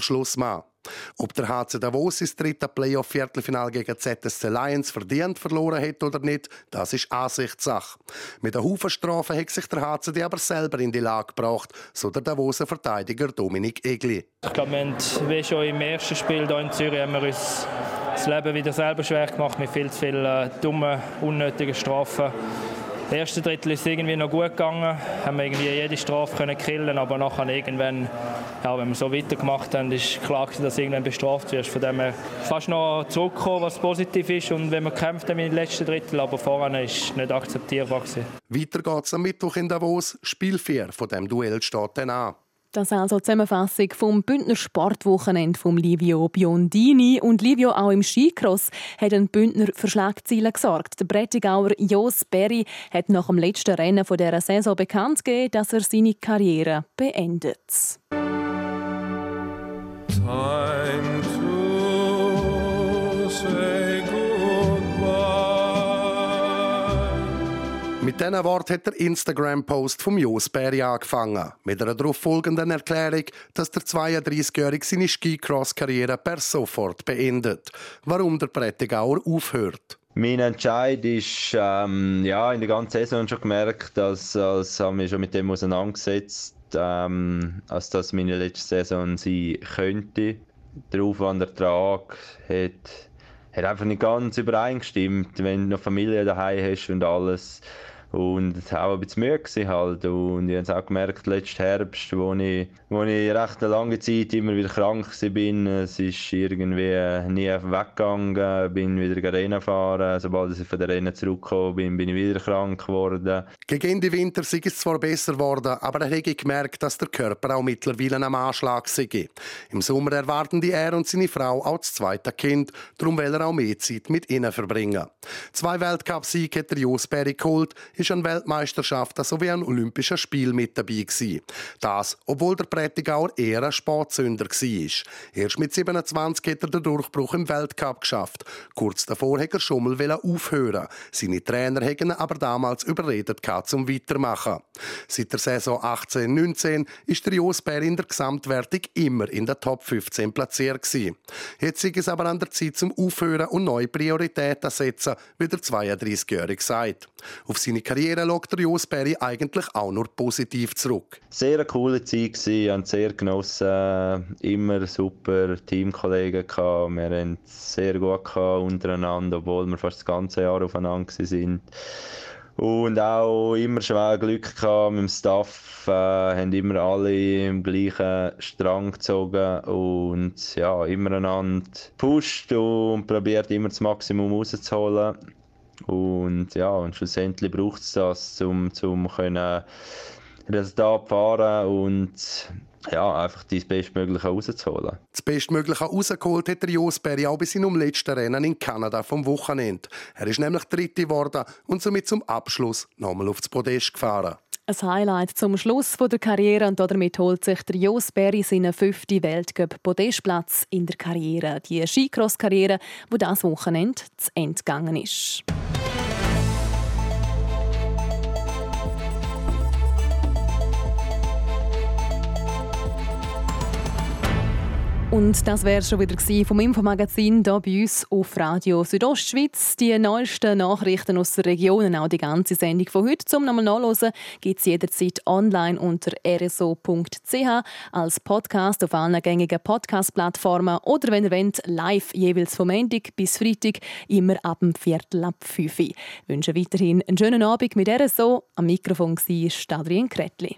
Ob 1.18 1.34
der 1.34 1.48
HC 1.48 1.80
Davos 1.80 2.22
ins 2.22 2.36
dritte 2.36 2.68
Playoff-Viertelfinal 2.68 3.72
gegen 3.72 3.98
ZSC 3.98 4.50
Lions 4.50 4.92
verdient 4.92 5.40
verloren 5.40 5.82
hat 5.82 6.04
oder 6.04 6.20
nicht, 6.20 6.50
das 6.70 6.94
ist 6.94 7.12
Ansichtssache. 7.12 8.00
Mit 8.42 8.56
der 8.56 8.64
Haufenstrafe 8.64 9.38
hat 9.38 9.50
sich 9.50 9.68
der 9.68 9.82
HCD 9.82 10.24
aber 10.24 10.38
selber 10.38 10.80
in 10.80 10.92
die 10.92 11.00
Lage 11.00 11.34
gebracht, 11.36 11.74
so 11.94 12.10
der 12.10 12.22
Davoser 12.22 12.68
Verteidiger 12.68 13.28
Dominik 13.28 13.86
Egli. 13.86 14.26
Ich 14.44 14.54
glaube, 14.54 14.96
wie 15.28 15.44
schon 15.44 15.64
im 15.64 15.82
ersten 15.82 16.16
Spiel 16.16 16.48
hier 16.48 16.60
in 16.60 16.72
Zürich 16.72 17.00
haben 17.00 17.14
wir 17.14 17.24
uns 17.24 17.66
das 18.14 18.28
Leben 18.28 18.56
wieder 18.56 18.74
selber 18.74 19.04
schwer 19.04 19.28
gemacht 19.28 19.60
mit 19.60 19.70
viel 19.70 19.92
zu 19.92 20.00
vielen 20.00 20.26
äh, 20.26 20.50
dummen, 20.62 21.00
unnötigen 21.22 21.76
Strafen. 21.76 22.32
Das 23.10 23.16
erste 23.16 23.42
Drittel 23.42 23.72
ist 23.72 23.88
irgendwie 23.88 24.18
noch 24.18 24.30
gut 24.30 24.50
gegangen, 24.50 24.98
haben 25.26 25.38
wir 25.38 25.46
irgendwie 25.46 25.70
jede 25.70 25.96
Strafe 25.96 26.36
können 26.36 26.58
killen, 26.58 26.98
aber 26.98 27.18
nachher 27.18 27.48
irgendwann, 27.48 28.10
ja, 28.66 28.78
wenn 28.78 28.90
wir 28.90 28.96
so 28.96 29.14
weitergemacht 29.14 29.74
haben, 29.76 29.94
ist 29.94 30.22
klar, 30.26 30.50
dass 30.62 30.76
du 30.76 30.82
irgendwann 30.82 31.04
bestraft 31.04 31.54
wirst. 31.54 31.70
Von 31.70 31.82
dem 31.82 32.02
her 32.02 32.14
fast 32.44 32.68
noch 32.68 33.06
zurückkommen, 33.08 33.62
was 33.62 33.80
positiv 33.80 34.30
ist 34.30 34.52
und 34.52 34.72
wenn 34.72 34.84
wir 34.84 34.92
kämpft 34.92 35.30
haben 35.30 35.40
im 35.40 35.54
letzten 35.54 35.86
Drittel, 35.86 36.20
aber 36.20 36.38
vorne 36.38 36.84
ist 36.84 37.16
nicht 37.16 37.32
akzeptierbar 37.32 38.02
gewesen. 38.02 38.26
Weiter 38.50 38.82
geht's 38.82 39.14
am 39.14 39.22
Mittwoch 39.22 39.56
in 39.56 39.70
Davos. 39.70 40.20
Spiel 40.22 40.60
4 40.60 40.92
von 40.92 41.08
dem 41.08 41.30
Duell 41.30 41.62
steht 41.62 41.92
dann 41.94 42.10
an. 42.10 42.36
Das 42.78 42.92
also 42.92 43.18
die 43.18 43.24
Zusammenfassung 43.24 43.88
vom 43.96 44.22
Bündner 44.22 44.56
Sportwochenende 44.56 45.60
von 45.60 45.78
Livio 45.78 46.30
Biondini. 46.30 47.20
Und 47.20 47.42
Livio 47.42 47.72
auch 47.72 47.90
im 47.90 48.04
Skicross 48.04 48.70
hat 49.00 49.16
ein 49.16 49.30
Bündner 49.30 49.70
für 49.74 49.88
Schlagzeilen 49.88 50.54
gesorgt. 50.54 51.00
Der 51.00 51.06
Brettigauer 51.06 51.72
Jos 51.80 52.24
Berry 52.26 52.66
hat 52.92 53.10
nach 53.10 53.26
dem 53.26 53.40
letzten 53.40 53.74
Rennen 53.74 54.06
dieser 54.08 54.42
Saison 54.42 54.76
bekannt 54.76 55.26
gegeben, 55.26 55.50
dass 55.54 55.74
er 55.74 55.82
seine 55.82 56.14
Karriere 56.14 56.86
beendet. 56.96 57.98
Time 60.08 61.07
Mit 68.08 68.22
diesen 68.22 68.42
Worten 68.46 68.76
hat 68.76 68.86
der 68.86 68.98
Instagram-Post 69.02 70.02
vom 70.02 70.18
Jos 70.18 70.48
Berry 70.48 70.82
angefangen. 70.82 71.52
Mit 71.66 71.82
einer 71.82 71.94
darauffolgenden 71.94 72.72
Erklärung, 72.72 73.26
dass 73.54 73.70
der 73.70 73.82
32-Jährige 73.82 74.86
seine 74.86 75.10
Skicross-Karriere 75.10 76.18
per 76.18 76.38
sofort 76.38 77.04
beendet. 77.04 77.70
Warum 78.06 78.40
der 78.40 78.48
Prättigauer 78.48 79.20
aufhört. 79.26 80.00
Mein 80.14 80.40
Entscheid 80.40 81.04
ist, 81.04 81.54
ähm, 81.54 82.24
ja, 82.24 82.54
in 82.54 82.62
der 82.62 82.70
ganzen 82.70 82.92
Saison 82.92 83.28
schon 83.28 83.42
gemerkt, 83.42 83.98
dass, 83.98 84.38
als 84.38 84.80
haben 84.80 85.00
wir 85.00 85.10
schon 85.10 85.20
mit 85.20 85.34
dem 85.34 85.52
auseinandergesetzt, 85.52 86.56
ähm, 86.76 87.62
als 87.68 87.90
das 87.90 88.14
meine 88.14 88.38
letzte 88.38 88.86
Saison 88.86 89.18
sein 89.18 89.58
könnte. 89.76 90.38
Der 90.94 91.04
Aufwandertrag 91.04 92.18
hat, 92.48 93.10
hat 93.52 93.66
einfach 93.66 93.84
nicht 93.84 94.00
ganz 94.00 94.38
übereingestimmt, 94.38 95.44
wenn 95.44 95.64
du 95.64 95.76
noch 95.76 95.82
Familie 95.82 96.24
daheim 96.24 96.72
hast 96.72 96.90
und 96.90 97.04
alles. 97.04 97.60
Und 98.18 98.58
es 98.58 98.72
war 98.72 98.86
auch 98.86 98.94
ein 98.96 99.00
bisschen 99.00 99.22
müde 99.22 99.68
halt. 99.68 100.04
Und 100.04 100.50
ich 100.50 100.56
habe 100.56 100.64
es 100.64 100.70
auch 100.72 100.86
gemerkt, 100.88 101.28
letzten 101.28 101.62
Herbst, 101.62 102.18
wo 102.18 102.34
ich, 102.34 102.68
wo 102.90 103.04
ich 103.04 103.32
recht 103.32 103.62
eine 103.62 103.72
lange 103.72 104.00
Zeit 104.00 104.34
immer 104.34 104.56
wieder 104.56 104.70
krank 104.70 105.06
war. 105.06 105.84
Es 105.84 106.00
ist 106.00 106.34
irgendwie 106.34 107.32
nie 107.32 107.48
weggegangen. 107.48 108.74
bin 108.74 109.00
wieder 109.00 109.32
Rennen 109.32 109.62
fahren. 109.62 110.20
Sobald 110.20 110.60
ich 110.60 110.68
von 110.68 110.80
der 110.80 110.88
Rennen 110.88 111.14
zurückgekommen 111.14 111.76
bin, 111.76 111.98
bin 111.98 112.10
ich 112.10 112.16
wieder 112.16 112.40
krank 112.40 112.88
geworden. 112.88 113.44
Gegen 113.68 113.88
Ende 113.88 114.12
Winter 114.12 114.42
sei 114.42 114.62
es 114.64 114.80
zwar 114.80 114.98
besser 114.98 115.34
geworden, 115.34 115.78
aber 115.80 116.02
er 116.02 116.10
habe 116.10 116.36
gemerkt, 116.36 116.82
dass 116.82 116.98
der 116.98 117.10
Körper 117.10 117.56
auch 117.56 117.62
mittlerweile 117.62 118.16
am 118.26 118.34
Anschlag 118.34 118.88
sei. 118.88 119.30
Im 119.70 119.84
Sommer 119.84 120.14
erwarten 120.14 120.60
die 120.60 120.72
er 120.72 120.94
und 120.94 121.06
seine 121.06 121.28
Frau 121.28 121.64
auch 121.64 121.78
das 121.78 121.94
zweite 121.94 122.32
Kind. 122.32 122.72
Darum 122.98 123.16
will 123.16 123.32
er 123.32 123.46
auch 123.46 123.54
mehr 123.54 123.78
Zeit 123.78 124.10
mit 124.10 124.28
ihnen 124.32 124.52
verbringen. 124.52 125.06
Zwei 125.54 125.80
Weltcup-Siege 125.80 126.60
hat 126.60 126.72
der 126.72 126.80
Jos 126.80 127.06
Berry 127.06 127.36
geholt 127.36 127.76
ist 128.07 128.07
an 128.12 128.24
Weltmeisterschaften 128.24 129.24
sowie 129.24 129.50
an 129.50 129.64
Olympischen 129.64 130.18
Spielen 130.18 130.56
mit 130.56 130.78
dabei 130.78 131.04
gewesen. 131.04 131.42
Das, 131.80 132.18
obwohl 132.26 132.56
der 132.56 132.66
Prättigauer 132.66 133.32
eher 133.38 133.64
ein 133.64 133.72
Sportsünder 133.72 134.46
war. 134.46 134.92
Erst 135.34 135.60
mit 135.60 135.74
27 135.74 136.52
hat 136.52 136.64
er 136.64 136.70
den 136.70 136.84
Durchbruch 136.84 137.34
im 137.34 137.48
Weltcup 137.48 138.02
geschafft. 138.02 138.46
Kurz 138.76 139.06
davor 139.06 139.40
hat 139.40 139.54
er 139.54 139.60
Schummel 139.60 140.12
aufhören. 140.12 140.88
Seine 141.12 141.44
Trainer 141.44 141.82
hätten 141.82 142.12
aber 142.12 142.36
damals 142.36 142.84
überredet 142.84 143.42
zum 143.66 143.88
Weitermachen. 143.88 144.60
Seit 145.08 145.32
der 145.32 145.40
Saison 145.40 145.82
18-19 145.82 146.86
ist 147.06 147.26
der 147.26 147.34
Jos 147.34 147.62
Bär 147.62 147.82
in 147.82 147.96
der 147.96 148.06
Gesamtwertung 148.06 148.82
immer 148.94 149.30
in 149.30 149.46
der 149.46 149.60
Top 149.60 149.84
15 149.84 150.34
platziert 150.34 150.84
gewesen. 150.84 151.16
Jetzt 151.60 151.84
ist 151.84 151.98
es 151.98 152.10
aber 152.10 152.26
an 152.26 152.40
der 152.40 152.50
Zeit 152.52 152.78
zum 152.78 152.92
Aufhören 152.98 153.48
und 153.48 153.64
neue 153.64 153.88
Prioritäten 153.88 154.70
setzen, 154.70 155.16
wie 155.38 155.48
der 155.48 155.60
32-Jährige 155.60 156.64
sagt. 156.64 157.08
Auf 157.46 157.58
seine 157.58 157.82
Karriere 157.88 158.26
schaut 158.28 158.52
der 158.52 158.60
Jos 158.60 158.86
Berry 158.86 159.16
eigentlich 159.18 159.66
auch 159.74 159.94
nur 159.94 160.10
positiv 160.14 160.76
zurück. 160.76 161.22
Sehr 161.30 161.54
eine 161.54 161.64
coole 161.64 162.04
Zeit 162.04 162.34
gewesen, 162.34 162.70
habe 162.74 162.86
sehr 162.86 163.14
genossen, 163.14 164.36
immer 164.42 164.86
super 164.86 165.56
Teamkollegen 165.66 166.46
gehabt. 166.46 166.92
Wir 166.92 167.04
haben 167.06 167.38
sehr 167.46 167.98
gut 167.98 168.26
gehabt 168.26 168.64
untereinander, 168.70 169.38
obwohl 169.38 169.66
wir 169.68 169.78
fast 169.78 170.00
das 170.00 170.06
ganze 170.06 170.42
Jahr 170.42 170.62
aufeinander 170.62 171.14
sind. 171.18 171.62
Und 172.58 173.00
auch 173.00 173.56
immer 173.56 173.80
schwer 173.80 174.18
Glück 174.18 174.54
gehabt 174.54 174.92
mit 174.92 175.04
dem 175.04 175.08
Staff, 175.08 175.86
äh, 175.88 175.92
haben 175.92 176.52
immer 176.52 176.76
alle 176.82 177.46
im 177.46 177.64
gleichen 177.64 178.34
Strang 178.40 178.92
gezogen 178.92 179.60
und 179.62 180.56
ja, 180.56 180.84
immer 180.86 181.12
einander 181.14 181.70
gepusht 181.98 182.52
und 182.52 183.08
probiert 183.08 183.50
immer 183.50 183.70
das 183.70 183.80
Maximum 183.80 184.34
rauszuholen. 184.34 185.16
Und 185.88 186.54
ja, 186.54 186.70
und 186.70 186.96
schlussendlich 186.96 187.52
braucht 187.52 187.82
es 187.82 187.94
das, 187.94 188.42
um, 188.42 188.70
um 188.84 189.08
können 189.08 189.64
Resultat 190.50 191.08
fahren 191.10 191.68
und 191.68 192.14
ja, 192.92 193.24
einfach 193.24 193.44
das 193.44 193.66
Bestmögliche 193.66 194.28
rauszuholen. 194.28 194.98
Das 195.12 195.22
Bestmögliche 195.22 195.84
rausgeholt 195.84 196.50
hat 196.50 196.64
der 196.64 196.70
Jos 196.70 197.00
Berry 197.00 197.26
auch 197.26 197.38
bei 197.38 197.46
seinem 197.46 197.76
letzten 197.76 198.12
Rennen 198.12 198.44
in 198.44 198.58
Kanada 198.58 199.04
vom 199.04 199.26
Wochenende. 199.26 199.90
Er 200.16 200.28
ist 200.28 200.40
nämlich 200.40 200.64
Dritte 200.66 201.04
geworden 201.04 201.44
und 201.66 201.82
somit 201.82 202.08
zum 202.08 202.24
Abschluss 202.24 202.88
nochmal 202.98 203.28
aufs 203.28 203.50
Podest 203.50 203.94
gefahren. 203.94 204.36
Ein 204.70 204.82
Highlight 204.82 205.32
zum 205.32 205.56
Schluss 205.56 205.96
der 205.96 206.20
Karriere 206.20 206.68
und 206.68 206.78
damit 206.80 207.18
holt 207.20 207.46
sich 207.46 207.64
der 207.64 207.78
Jos 207.78 208.12
Berry 208.12 208.44
seinen 208.44 208.74
fünften 208.74 209.24
Weltcup-Podestplatz 209.24 210.68
in 210.70 210.86
der 210.86 210.98
Karriere. 210.98 211.62
Die 211.62 211.88
Skicross-Karriere, 211.88 212.80
die 213.12 213.18
das 213.18 213.46
Wochenende 213.46 214.02
zu 214.18 214.30
Ende 214.36 214.56
gegangen 214.56 214.98
ist. 214.98 215.46
Und 225.18 225.48
das 225.48 225.64
wäre 225.64 225.82
schon 225.82 226.00
wieder 226.00 226.46
vom 226.46 226.60
Infomagazin 226.60 227.42
hier 227.44 227.60
bei 227.60 227.82
uns 227.82 228.06
auf 228.12 228.38
Radio 228.38 228.84
Südostschweiz. 228.84 229.76
Die 229.76 229.98
neuesten 229.98 230.60
Nachrichten 230.60 231.18
aus 231.18 231.34
der 231.34 231.46
Region, 231.46 231.96
auch 231.96 232.08
die 232.08 232.20
ganze 232.20 232.54
Sendung 232.54 232.88
von 232.88 233.10
heute 233.10 233.26
zum 233.26 233.44
nochmal 233.44 233.64
nachlesen, 233.64 234.12
gibt 234.42 234.60
es 234.60 234.68
jederzeit 234.68 235.20
online 235.26 235.80
unter 235.80 236.12
rso.ch 236.24 237.64
als 237.92 238.20
Podcast 238.20 238.84
auf 238.84 238.94
allen 238.94 239.20
gängigen 239.24 239.60
Podcast-Plattformen 239.60 240.78
oder 240.84 241.12
wenn 241.12 241.24
ihr 241.24 241.32
wollt, 241.32 241.66
live 241.66 242.14
jeweils 242.14 242.56
vom 242.56 242.68
Montag 242.68 243.16
bis 243.16 243.40
Freitag, 243.40 243.80
immer 244.08 244.36
ab 244.44 244.60
dem 244.60 244.76
Viertel 244.76 245.24
ab 245.24 245.38
5 245.42 245.80
Uhr. 245.80 245.86
Ich 245.88 245.96
wünsche 246.28 246.56
weiterhin 246.56 247.02
einen 247.08 247.18
schönen 247.18 247.42
Abend 247.42 247.76
mit 247.76 247.90
RSO. 247.90 248.44
Am 248.54 248.68
Mikrofon 248.68 249.18
war 249.18 249.80
Adrian 249.80 250.10
Kretli. 250.10 250.58